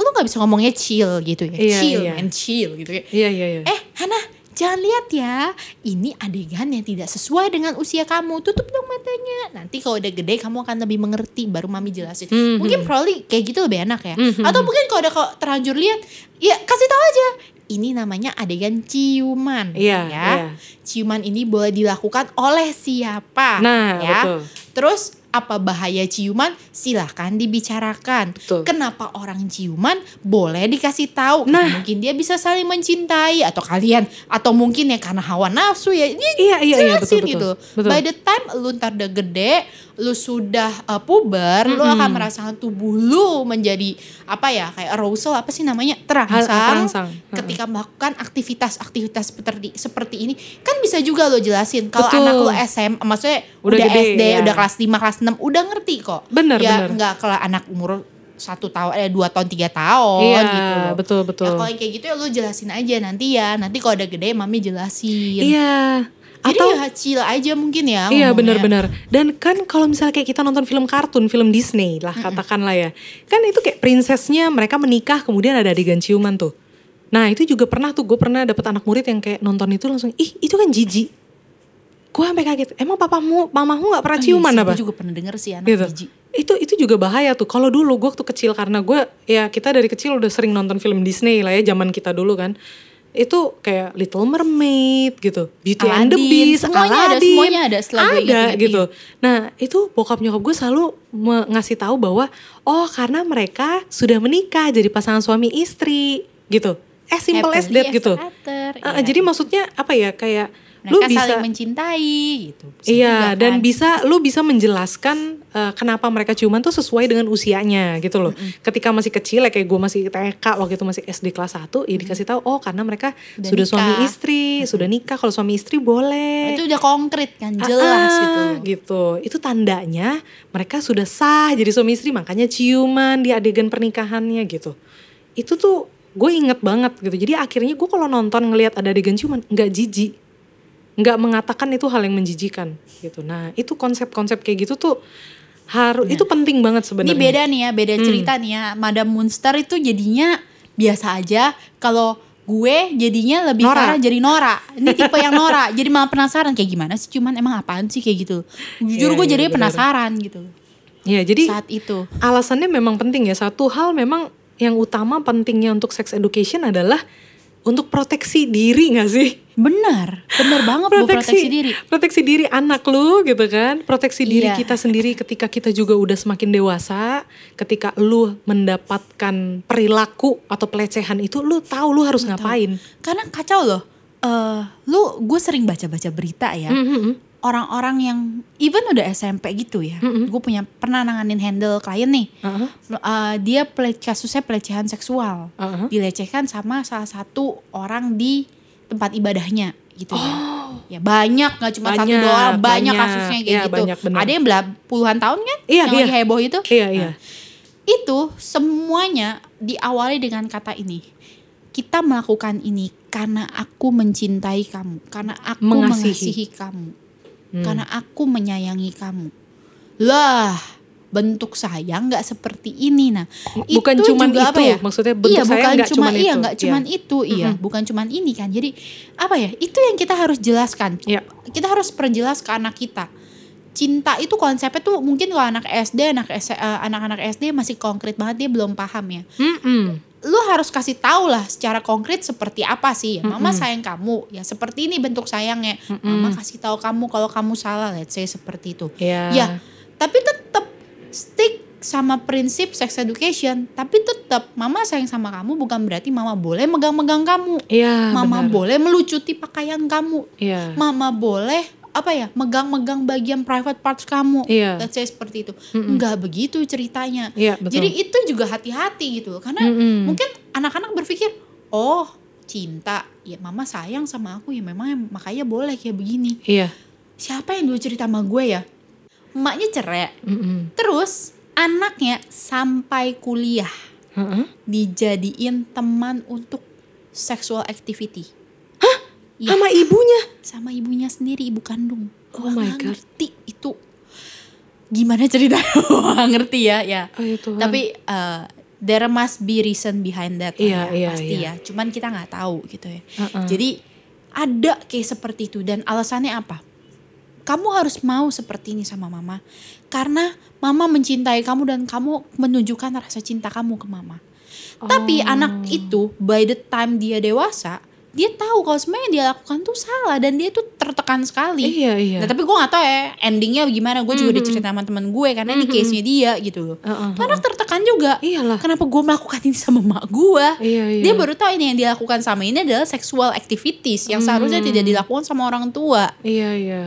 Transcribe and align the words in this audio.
lu 0.00 0.08
nggak 0.16 0.26
bisa 0.26 0.36
ngomongnya 0.40 0.72
chill 0.72 1.20
gitu 1.20 1.44
ya. 1.46 1.56
Iya, 1.56 1.78
chill 1.78 2.00
iya. 2.02 2.12
man, 2.16 2.28
chill 2.32 2.70
gitu 2.80 2.90
ya. 2.96 3.02
Iya 3.12 3.28
iya 3.28 3.46
iya. 3.46 3.62
Eh, 3.68 3.80
Hana, 4.00 4.18
jangan 4.56 4.80
lihat 4.80 5.06
ya. 5.12 5.36
Ini 5.84 6.16
adegan 6.16 6.68
yang 6.72 6.84
tidak 6.84 7.08
sesuai 7.12 7.52
dengan 7.52 7.76
usia 7.76 8.08
kamu. 8.08 8.40
Tutup 8.40 8.64
dong 8.68 8.86
matanya. 8.88 9.60
Nanti 9.60 9.84
kalau 9.84 10.00
udah 10.00 10.12
gede 10.12 10.34
kamu 10.40 10.64
akan 10.64 10.76
lebih 10.88 10.98
mengerti 11.00 11.44
baru 11.46 11.68
mami 11.68 11.92
jelasin. 11.92 12.32
Mhm. 12.32 12.56
Mungkin 12.64 12.80
probably 12.88 13.28
kayak 13.28 13.52
gitu 13.52 13.60
lebih 13.64 13.84
enak 13.84 14.00
ya. 14.00 14.16
Mhm. 14.16 14.42
Atau 14.44 14.60
mungkin 14.64 14.84
kalau 14.88 15.00
udah 15.04 15.12
kok 15.12 15.30
terlanjur 15.36 15.76
lihat, 15.76 16.00
ya 16.40 16.56
kasih 16.56 16.88
tahu 16.88 17.02
aja. 17.04 17.28
Ini 17.70 17.94
namanya 17.94 18.34
adegan 18.34 18.82
ciuman. 18.82 19.78
Iya, 19.78 20.10
ya. 20.10 20.10
iya. 20.10 20.46
Ciuman 20.82 21.22
ini 21.22 21.46
boleh 21.46 21.70
dilakukan 21.70 22.34
oleh 22.34 22.74
siapa? 22.74 23.62
Nah, 23.62 24.02
ya. 24.02 24.20
betul. 24.26 24.40
Terus 24.74 25.19
apa 25.30 25.62
bahaya 25.62 26.02
ciuman? 26.06 26.54
Silahkan 26.74 27.34
dibicarakan. 27.38 28.34
Betul. 28.34 28.62
Kenapa 28.66 29.14
orang 29.14 29.46
ciuman 29.46 29.98
boleh 30.22 30.66
dikasih 30.66 31.10
tahu? 31.14 31.46
Nah. 31.46 31.80
mungkin 31.80 32.02
dia 32.02 32.12
bisa 32.12 32.34
saling 32.36 32.66
mencintai 32.66 33.46
atau 33.46 33.62
kalian 33.62 34.04
atau 34.26 34.50
mungkin 34.50 34.90
ya 34.90 34.98
karena 34.98 35.22
hawa 35.22 35.46
nafsu 35.48 35.94
ya. 35.94 36.10
Ini 36.10 36.28
Iya, 36.40 36.58
iya, 36.62 36.76
iya, 36.82 36.96
betul, 36.98 37.22
betul. 37.22 37.30
gitu. 37.30 37.50
Betul. 37.78 37.90
By 37.90 38.00
the 38.02 38.14
time 38.14 38.44
lu 38.58 38.68
ntar 38.74 38.90
udah 38.94 39.10
gede, 39.10 39.52
lu 40.00 40.10
sudah 40.10 40.72
uh, 40.84 40.96
puber, 40.96 41.68
lu 41.68 41.76
Mm-mm. 41.76 41.92
akan 41.94 42.08
merasakan 42.10 42.54
tubuh 42.56 42.96
lu 42.96 43.44
menjadi 43.44 43.92
apa 44.24 44.48
ya 44.48 44.72
kayak 44.72 44.96
arousal 44.96 45.36
apa 45.36 45.52
sih 45.52 45.60
namanya 45.60 46.00
terangsang, 46.02 46.88
terangsang. 46.88 47.08
ketika 47.36 47.68
melakukan 47.68 48.16
aktivitas-aktivitas 48.16 49.28
seperti 49.28 49.68
seperti 49.76 50.16
ini 50.24 50.32
kan 50.60 50.80
bisa 50.80 50.98
juga 50.98 51.28
lo 51.28 51.36
jelasin 51.36 51.92
kalau 51.92 52.08
anak 52.08 52.34
lu 52.34 52.48
SM 52.48 52.92
maksudnya 52.98 53.44
Udah 53.60 53.76
udah, 53.76 53.86
gede, 53.86 54.02
SD 54.10 54.22
ya. 54.24 54.38
udah 54.40 54.54
kelas 54.56 54.74
5 54.76 54.88
kelas 54.96 55.16
6 55.20 55.36
udah 55.36 55.62
ngerti 55.68 55.94
kok 56.00 56.22
Bener, 56.28 56.56
ya 56.56 56.74
bener. 56.80 56.88
nggak 56.96 57.12
kalau 57.18 57.36
anak 57.36 57.64
umur 57.68 57.90
satu 58.34 58.72
tahun 58.72 58.96
eh 58.96 59.12
dua 59.12 59.28
tahun 59.28 59.46
tiga 59.46 59.68
tahun 59.68 60.24
Iya, 60.24 60.40
gitu 60.48 60.72
loh. 60.72 60.94
betul, 60.96 61.20
betul. 61.28 61.44
Ya, 61.44 61.52
kalau 61.54 61.68
kayak 61.70 61.92
gitu 61.92 62.04
ya 62.08 62.14
lu 62.16 62.26
jelasin 62.26 62.70
aja 62.72 62.94
nanti 62.96 63.36
ya 63.36 63.48
nanti 63.54 63.76
kalau 63.76 63.92
udah 63.94 64.08
gede 64.08 64.32
mami 64.32 64.58
jelasin. 64.58 65.44
Iya. 65.44 66.08
Jadi 66.40 66.56
Atau 66.56 66.68
ya 66.72 66.88
chill 66.88 67.20
aja 67.20 67.52
mungkin 67.52 67.84
ya. 67.84 68.08
Iya 68.08 68.32
benar-benar. 68.32 68.88
Dan 69.12 69.36
kan 69.36 69.60
kalau 69.68 69.84
misalnya 69.84 70.16
kayak 70.16 70.32
kita 70.32 70.40
nonton 70.40 70.64
film 70.64 70.88
kartun, 70.88 71.28
film 71.28 71.52
Disney 71.52 72.00
lah 72.00 72.16
katakanlah 72.16 72.72
ya. 72.72 72.90
Kan 73.28 73.44
itu 73.44 73.60
kayak 73.60 73.84
princessnya 73.84 74.48
mereka 74.48 74.80
menikah 74.80 75.20
kemudian 75.20 75.52
ada 75.52 75.68
adegan 75.68 76.00
ciuman 76.00 76.40
tuh. 76.40 76.56
Nah 77.12 77.28
itu 77.28 77.44
juga 77.44 77.68
pernah 77.68 77.92
tuh 77.92 78.08
gue 78.08 78.16
pernah 78.16 78.48
dapet 78.48 78.64
anak 78.64 78.88
murid 78.88 79.04
yang 79.04 79.20
kayak 79.20 79.44
nonton 79.44 79.68
itu 79.76 79.84
langsung 79.84 80.10
ih 80.16 80.32
itu 80.40 80.54
kan 80.56 80.68
jijik. 80.72 81.12
Gue 82.10 82.24
sampai 82.26 82.42
kaget. 82.42 82.74
Emang 82.80 82.96
papamu, 82.96 83.52
mamamu 83.52 83.92
nggak 83.94 84.02
pernah 84.02 84.18
Oh, 84.18 84.24
iya 84.24 84.28
ciuman 84.32 84.52
sih, 84.56 84.62
apa? 84.64 84.70
Gue 84.72 84.80
juga 84.80 84.92
pernah 84.96 85.12
denger 85.12 85.34
sih 85.36 85.52
anak 85.54 85.68
gitu. 85.68 85.86
jijik. 85.92 86.08
Itu 86.30 86.54
itu 86.56 86.74
juga 86.80 86.96
bahaya 86.96 87.36
tuh. 87.36 87.46
Kalau 87.46 87.68
dulu 87.68 88.00
gue 88.00 88.08
waktu 88.16 88.24
kecil 88.24 88.56
karena 88.56 88.80
gue 88.80 89.04
ya 89.28 89.52
kita 89.52 89.76
dari 89.76 89.92
kecil 89.92 90.16
udah 90.16 90.30
sering 90.32 90.56
nonton 90.56 90.80
film 90.80 91.04
Disney 91.04 91.44
lah 91.44 91.52
ya 91.52 91.76
zaman 91.76 91.92
kita 91.92 92.16
dulu 92.16 92.32
kan. 92.40 92.56
Itu 93.10 93.58
kayak 93.58 93.98
Little 93.98 94.22
Mermaid 94.22 95.18
gitu, 95.18 95.50
Beauty 95.66 95.86
and 95.90 96.14
the 96.14 96.18
Aladdin, 96.18 96.46
Beast, 96.46 96.62
semuanya 96.62 96.94
ada, 96.94 97.06
Aladdin. 97.10 97.26
semuanya 97.34 97.60
ada 97.66 97.78
setelah 97.82 98.04
gue 98.06 98.22
Ada 98.22 98.42
gitu. 98.54 98.82
Nah 99.18 99.38
itu 99.58 99.78
bokap 99.90 100.18
nyokap 100.22 100.40
gue 100.46 100.54
selalu 100.54 100.84
ngasih 101.50 101.74
tahu 101.74 101.98
bahwa 101.98 102.30
oh 102.62 102.86
karena 102.86 103.26
mereka 103.26 103.82
sudah 103.90 104.22
menikah 104.22 104.70
jadi 104.70 104.86
pasangan 104.86 105.20
suami 105.20 105.50
istri 105.50 106.30
gitu. 106.46 106.78
Eh 107.10 107.18
simple 107.18 107.50
as 107.50 107.66
Happily 107.66 107.82
that 107.82 107.90
gitu. 107.90 108.12
after, 108.14 108.62
Uh, 108.80 108.96
iya. 108.96 109.02
jadi 109.02 109.20
maksudnya 109.26 109.62
apa 109.74 109.92
ya 109.98 110.14
kayak 110.14 110.54
mereka 110.80 110.90
lu 110.90 111.00
bisa 111.04 111.20
saling 111.22 111.42
mencintai 111.42 112.16
gitu. 112.46 112.66
Bisa 112.74 112.88
Iya, 112.88 113.14
juga 113.26 113.38
dan 113.38 113.52
kan. 113.52 113.60
bisa 113.60 113.88
lu 114.02 114.16
bisa 114.18 114.40
menjelaskan 114.40 115.16
uh, 115.50 115.72
kenapa 115.72 116.06
mereka 116.06 116.32
ciuman 116.32 116.58
tuh 116.58 116.72
sesuai 116.72 117.04
dengan 117.04 117.26
usianya 117.26 117.98
gitu 117.98 118.18
loh. 118.18 118.32
Ketika 118.60 118.88
masih 118.88 119.10
kecil 119.10 119.40
ya 119.42 119.50
kayak 119.50 119.64
gue 119.64 119.78
masih 119.78 120.00
TK 120.06 120.44
waktu 120.56 120.74
itu 120.74 120.84
masih 120.84 121.02
SD 121.04 121.26
kelas 121.30 121.52
1 121.54 121.84
ya 121.84 121.96
dikasih 121.96 122.24
tahu 122.24 122.40
oh 122.42 122.58
karena 122.58 122.80
mereka 122.80 123.12
Udah 123.36 123.46
sudah 123.46 123.66
suami 123.66 123.92
nikah. 123.92 124.04
istri, 124.04 124.42
sudah 124.64 124.86
nikah. 124.86 125.16
Kalau 125.16 125.30
suami 125.30 125.52
istri 125.52 125.76
boleh. 125.76 126.54
itu 126.54 126.64
udah 126.64 126.80
konkret 126.80 127.36
kan 127.36 127.52
Ah, 127.54 127.66
jelas 127.66 128.10
ah, 128.10 128.20
gitu. 128.20 128.42
gitu. 128.66 129.02
Itu 129.22 129.36
tandanya 129.36 130.20
mereka 130.48 130.78
sudah 130.78 131.04
sah 131.04 131.52
jadi 131.52 131.68
suami 131.68 131.92
istri 131.92 132.10
makanya 132.10 132.46
ciuman 132.46 133.20
di 133.20 133.30
adegan 133.30 133.68
pernikahannya 133.68 134.42
gitu. 134.44 134.72
Itu 135.32 135.54
tuh 135.54 135.86
gue 136.10 136.30
inget 136.32 136.58
banget 136.58 136.98
gitu. 136.98 137.16
Jadi 137.16 137.32
akhirnya 137.34 137.72
gue 137.72 137.86
kalau 137.86 138.06
nonton 138.06 138.42
ngelihat 138.44 138.74
ada 138.74 138.90
adegan 138.90 139.14
ciuman 139.14 139.44
nggak 139.44 139.70
jijik, 139.70 140.12
nggak 141.00 141.16
mengatakan 141.16 141.68
itu 141.70 141.88
hal 141.88 142.00
yang 142.00 142.14
menjijikan 142.14 142.76
gitu. 143.00 143.20
Nah 143.20 143.50
itu 143.54 143.72
konsep-konsep 143.74 144.40
kayak 144.40 144.64
gitu 144.64 144.74
tuh 144.76 144.94
harus 145.66 146.06
itu 146.06 146.22
penting 146.24 146.60
banget 146.60 146.82
Ini 146.82 146.88
sebenarnya. 146.88 147.16
beda 147.16 147.42
nih 147.46 147.60
ya, 147.60 147.70
beda 147.70 147.94
Hmm. 147.96 148.04
cerita 148.04 148.32
nih 148.36 148.50
ya. 148.50 148.62
Madam 148.74 149.06
Moonstar 149.08 149.54
itu 149.54 149.78
jadinya 149.78 150.36
biasa 150.74 151.16
aja. 151.16 151.54
Kalau 151.78 152.18
gue 152.42 152.76
jadinya 152.98 153.46
lebih 153.46 153.62
Nora. 153.62 153.78
parah 153.78 153.98
jadi 153.98 154.18
Nora. 154.18 154.56
Ini 154.74 154.90
tipe 154.90 155.16
yang 155.16 155.30
Nora. 155.30 155.70
Jadi 155.78 155.86
malah 155.86 156.10
penasaran 156.10 156.50
kayak 156.50 156.66
gimana 156.68 156.98
sih 156.98 157.06
cuman 157.08 157.30
emang 157.32 157.54
apaan 157.54 157.86
sih 157.86 158.02
kayak 158.02 158.26
gitu. 158.26 158.38
Jujur 158.80 159.14
Iya, 159.14 159.16
gue 159.16 159.22
iya, 159.22 159.30
jadinya 159.30 159.50
benar. 159.54 159.70
penasaran 159.70 160.10
gitu. 160.18 160.40
Ya 161.00 161.22
jadi 161.22 161.46
Saat 161.46 161.70
itu. 161.70 162.10
alasannya 162.18 162.66
memang 162.66 162.98
penting 162.98 163.24
ya. 163.24 163.34
Satu 163.34 163.70
hal 163.70 163.94
memang 163.94 164.28
yang 164.58 164.74
utama 164.74 165.22
pentingnya 165.22 165.70
untuk 165.70 165.88
sex 165.90 166.10
education 166.10 166.66
adalah 166.66 166.98
untuk 167.60 167.88
proteksi 167.88 168.48
diri 168.48 168.96
gak 168.96 169.08
sih? 169.08 169.30
Benar, 169.52 170.24
benar 170.24 170.60
banget 170.64 170.88
bu 170.88 171.04
proteksi 171.04 171.44
diri. 171.44 171.76
proteksi 171.84 172.24
diri 172.24 172.48
anak 172.48 172.80
lu 172.88 173.20
gitu 173.20 173.44
kan 173.44 173.84
proteksi 173.84 174.24
diri 174.24 174.48
Iya. 174.48 174.56
kita 174.56 174.72
sendiri 174.72 175.12
ketika 175.12 175.44
kita 175.46 175.68
juga 175.68 175.92
udah 175.92 176.16
semakin 176.16 176.48
dewasa 176.48 177.28
ketika 177.54 177.92
lu 178.00 178.40
mendapatkan 178.48 179.60
perilaku 179.64 180.40
atau 180.48 180.64
pelecehan 180.64 181.20
itu 181.20 181.44
lu 181.44 181.60
tahu 181.60 181.92
lu 181.92 182.02
harus 182.02 182.24
ngapain 182.24 182.80
Karena 182.98 183.28
kacau 183.28 183.60
loh. 183.62 183.82
Eh, 184.20 184.60
lu 184.86 185.00
gue 185.20 185.36
sering 185.36 185.64
baca-baca 185.64 186.08
berita 186.08 186.52
ya. 186.52 186.72
Mhm. 186.72 187.29
Orang-orang 187.40 187.96
yang 187.98 188.18
even 188.56 188.84
udah 188.86 189.04
SMP 189.06 189.56
gitu 189.56 189.80
ya. 189.80 189.96
Gue 190.00 190.38
punya 190.38 190.60
pernah 190.76 191.00
nanganin 191.00 191.36
handle 191.36 191.78
klien 191.78 192.04
nih. 192.06 192.28
Heeh. 192.38 192.68
Eh, 192.92 193.34
dia 193.40 193.62
pele- 193.64 193.96
kasusnya 193.96 194.40
pelecehan 194.40 194.84
seksual. 194.84 195.48
Heeh. 195.56 195.88
Dilecehkan 195.88 196.44
sama 196.44 196.80
salah 196.82 197.08
satu 197.08 197.64
orang 197.70 198.14
di 198.14 198.44
tempat 198.86 199.12
ibadahnya 199.12 199.72
gitu 199.94 200.12
ya. 200.12 200.32
Oh. 200.36 200.50
Ya 200.86 200.98
banyak 200.98 201.52
nggak 201.56 201.72
cuma 201.74 201.92
satu 201.92 202.06
Banyak, 202.06 202.20
doang, 202.20 202.52
banyak, 202.56 202.60
banyak. 202.60 202.94
kasusnya 202.94 203.38
kayak 203.38 203.46
Iya, 203.46 203.60
gitu. 203.62 203.74
banyak. 203.74 203.96
Ada 204.16 204.30
yang 204.30 204.44
belah 204.44 204.62
puluhan 204.84 205.16
tahun 205.16 205.38
kan? 205.40 205.58
Iya, 205.62 205.76
yang 205.78 205.88
iya. 205.88 205.96
lagi 205.98 206.12
heboh 206.12 206.38
itu. 206.40 206.58
iya 206.68 206.86
iya 206.88 207.10
Itu 207.82 208.18
semuanya 208.36 209.28
diawali 209.56 210.18
dengan 210.18 210.44
kata 210.46 210.74
ini. 210.74 211.16
kita 211.70 212.02
melakukan 212.02 212.58
ini 212.60 212.90
karena 213.06 213.46
aku 213.46 213.88
mencintai 213.88 214.66
kamu, 214.66 215.06
karena 215.06 215.38
aku 215.38 215.62
Mengasihi. 215.62 216.10
mengasihi, 216.10 216.44
kamu, 216.50 216.86
Hmm. 217.50 217.64
karena 217.66 217.84
aku 217.90 218.26
menyayangi 218.26 218.90
kamu. 218.94 219.28
Lah, 220.00 220.54
bentuk 221.10 221.58
sayang 221.58 222.06
nggak 222.06 222.22
seperti 222.22 222.70
ini. 222.70 223.10
Nah, 223.10 223.26
Bukan 223.66 223.98
itu 223.98 224.14
cuman 224.14 224.30
juga 224.30 224.40
itu, 224.40 224.50
apa 224.54 224.60
ya? 224.62 224.76
maksudnya 224.78 225.14
bentuk 225.18 225.34
iya, 225.34 225.42
sayang 225.42 225.72
nggak 225.74 225.90
cuma 225.90 226.08
iya, 226.10 226.18
itu. 226.32 226.40
nggak 226.40 226.54
cuman 226.62 226.82
Iya. 226.86 226.96
itu, 226.96 227.18
iya, 227.26 227.50
bukan 227.58 227.82
cuman 227.82 228.06
ini 228.08 228.32
kan. 228.32 228.48
Jadi 228.48 228.70
apa 229.18 229.34
ya? 229.34 229.50
Itu 229.58 229.78
yang 229.82 229.98
kita 229.98 230.14
harus 230.14 230.38
jelaskan. 230.38 231.02
Iya. 231.02 231.26
Kita 231.50 231.66
harus 231.66 231.90
perjelas 231.90 232.38
ke 232.40 232.50
anak 232.54 232.78
kita. 232.78 233.10
Cinta 233.70 234.18
itu 234.18 234.34
konsepnya 234.34 234.82
tuh 234.82 234.98
mungkin 234.98 235.30
kalau 235.30 235.46
anak 235.46 235.62
SD, 235.66 236.10
anak 236.10 236.26
eh, 236.30 236.42
anak-anak 236.58 237.22
SD 237.34 237.54
masih 237.54 237.78
konkret 237.78 238.18
banget 238.18 238.46
dia 238.46 238.48
belum 238.50 238.74
paham 238.74 239.06
ya 239.10 239.22
Mm-mm. 239.38 240.02
Lu 240.20 240.36
harus 240.46 240.68
kasih 240.68 240.94
tahu 240.94 241.26
lah 241.26 241.48
secara 241.48 241.80
konkret 241.80 242.20
seperti 242.20 242.60
apa 242.60 242.92
sih 242.92 243.18
ya 243.18 243.24
mama 243.24 243.50
sayang 243.50 243.80
kamu 243.80 244.28
ya 244.28 244.44
seperti 244.44 244.84
ini 244.84 245.00
bentuk 245.00 245.24
sayangnya 245.24 245.80
mama 245.98 246.28
kasih 246.30 246.60
tahu 246.60 246.76
kamu 246.76 247.08
kalau 247.08 247.24
kamu 247.26 247.56
salah 247.56 247.88
let's 247.88 248.12
say 248.12 248.28
seperti 248.28 248.76
itu 248.76 248.92
Iya. 248.96 249.32
ya 249.32 249.46
tapi 249.96 250.20
tetap 250.20 250.68
stick 251.08 251.52
sama 251.80 252.20
prinsip 252.20 252.76
sex 252.76 253.00
education 253.00 253.64
tapi 253.70 254.04
tetap 254.04 254.52
mama 254.52 254.84
sayang 254.84 255.08
sama 255.08 255.32
kamu 255.32 255.56
bukan 255.56 255.80
berarti 255.80 256.12
mama 256.12 256.36
boleh 256.36 256.68
megang-megang 256.68 257.24
kamu 257.24 257.56
Iya. 257.66 258.12
mama 258.12 258.44
benar. 258.44 258.52
boleh 258.52 258.76
melucuti 258.76 259.32
pakaian 259.32 259.80
kamu 259.80 260.28
Iya. 260.36 260.76
mama 260.76 261.08
boleh 261.08 261.64
apa 262.00 262.10
ya 262.10 262.26
megang-megang 262.32 263.04
bagian 263.04 263.40
private 263.42 263.78
parts 263.78 264.02
kamu 264.02 264.42
Iya. 264.44 264.76
let's 264.76 264.92
say 264.92 265.04
seperti 265.04 265.44
itu 265.44 265.52
nggak 265.72 266.16
begitu 266.16 266.58
ceritanya 266.64 267.30
Iya, 267.32 267.56
betul. 267.56 267.76
jadi 267.76 267.88
itu 267.94 268.18
juga 268.26 268.44
hati-hati 268.46 269.20
gitu 269.20 269.36
karena 269.38 269.60
Mm-mm. 269.62 270.08
mungkin 270.08 270.28
anak-anak 270.50 270.90
berpikir 270.92 271.30
oh 271.68 272.08
cinta 272.44 273.06
ya 273.22 273.38
mama 273.38 273.62
sayang 273.62 274.04
sama 274.04 274.36
aku 274.36 274.50
ya 274.50 274.58
memang 274.58 275.06
makanya 275.08 275.44
boleh 275.44 275.76
kayak 275.76 275.94
begini 275.94 276.40
Iya. 276.42 276.72
siapa 277.14 277.54
yang 277.54 277.68
dulu 277.68 277.78
cerita 277.78 278.04
sama 278.04 278.20
gue 278.20 278.44
ya 278.48 278.62
emaknya 279.30 279.68
cerai 279.70 280.10
Mm-mm. 280.26 280.74
terus 280.74 281.36
anaknya 281.54 282.18
sampai 282.26 283.14
kuliah 283.14 283.70
Heeh. 284.10 284.48
dijadiin 284.66 285.68
teman 285.70 286.26
untuk 286.26 286.64
sexual 287.12 287.62
activity 287.62 288.26
Iya. 289.40 289.48
Sama 289.50 289.66
ibunya. 289.68 290.20
sama 290.40 290.68
ibunya 290.70 291.08
sendiri 291.08 291.48
ibu 291.48 291.58
kandung 291.58 292.12
Oh 292.30 292.44
Gua 292.44 292.52
my 292.54 292.76
God. 292.76 292.92
ngerti 292.92 293.32
itu 293.46 293.72
gimana 294.86 295.24
ceritanya 295.24 295.64
Gua 295.88 296.26
ngerti 296.26 296.58
ya 296.60 296.78
ya 296.82 297.02
Oh 297.10 297.22
ya 297.22 297.36
Tuhan. 297.36 297.56
tapi 297.56 297.94
uh, 298.04 298.44
there 298.78 299.06
must 299.06 299.40
be 299.40 299.62
reason 299.62 300.00
behind 300.00 300.36
that 300.38 300.56
lah 300.56 300.60
Iya, 300.60 300.80
ya, 300.82 300.92
iya, 300.92 301.08
pasti 301.08 301.34
iya. 301.34 301.52
ya 301.56 301.62
cuman 301.62 301.86
kita 301.88 302.06
nggak 302.08 302.30
tahu 302.30 302.56
gitu 302.66 302.86
ya 302.86 303.00
Heeh. 303.00 303.44
jadi 303.46 303.68
ada 304.30 304.72
kayak 304.82 305.06
seperti 305.08 305.42
itu 305.46 305.60
dan 305.60 305.80
alasannya 305.84 306.32
apa 306.32 306.60
kamu 307.42 307.66
harus 307.72 308.00
mau 308.00 308.28
seperti 308.28 308.72
ini 308.72 308.82
sama 308.82 309.08
mama 309.08 309.40
karena 309.88 310.32
mama 310.58 310.86
mencintai 310.86 311.40
kamu 311.40 311.62
dan 311.66 311.80
kamu 311.82 312.22
menunjukkan 312.36 313.00
rasa 313.00 313.18
cinta 313.18 313.48
kamu 313.48 313.76
ke 313.76 313.86
mama 313.86 314.20
tapi 314.80 315.20
Oh. 315.20 315.28
anak 315.28 315.64
itu 315.66 316.12
by 316.16 316.42
the 316.42 316.56
time 316.56 316.96
dia 316.96 317.18
dewasa 317.18 317.84
dia 318.10 318.28
tahu 318.34 318.66
kalau 318.66 318.78
sebenarnya 318.78 319.04
yang 319.06 319.14
dia 319.14 319.24
lakukan 319.30 319.58
tuh 319.62 319.76
salah 319.78 320.16
dan 320.18 320.34
dia 320.34 320.50
tuh 320.50 320.66
tertekan 320.74 321.22
sekali 321.22 321.62
Iya, 321.70 321.94
iya. 321.96 322.18
Nah 322.18 322.26
tapi 322.26 322.42
gue 322.42 322.54
gak 322.54 322.72
tahu 322.72 322.82
ya 322.82 323.00
endingnya 323.22 323.62
gimana. 323.70 324.02
Gue 324.02 324.18
juga 324.18 324.36
udah 324.36 324.44
cerita 324.44 324.68
sama 324.74 324.82
teman 324.82 325.14
gue 325.14 325.28
karena 325.32 325.54
ini 325.54 325.66
case-nya 325.70 326.02
dia 326.02 326.32
gitu 326.42 326.60
loh. 326.66 326.78
Heeh, 326.82 327.08
Tuh 327.14 327.22
anak 327.24 327.40
tertekan 327.40 327.80
juga. 327.86 328.18
Iyalah. 328.18 328.58
Kenapa 328.58 328.84
gue 328.84 329.02
melakukan 329.02 329.40
ini 329.46 329.56
sama 329.56 329.80
mak 329.80 330.10
gue? 330.10 330.46
Iya, 330.60 330.84
iya. 330.90 331.02
Dia 331.06 331.12
baru 331.14 331.32
tahu 331.38 331.50
ini 331.54 331.64
yang 331.72 331.76
dia 331.78 331.88
lakukan 331.94 332.20
sama 332.20 332.42
ini 332.42 332.66
adalah 332.66 332.84
sexual 332.84 333.30
activities 333.30 334.10
yang 334.10 334.18
seharusnya 334.20 334.58
tidak 334.60 334.82
dilakukan 334.82 335.22
sama 335.22 335.46
orang 335.46 335.70
tua. 335.70 336.10
Iya, 336.26 336.50
iya. 336.58 336.84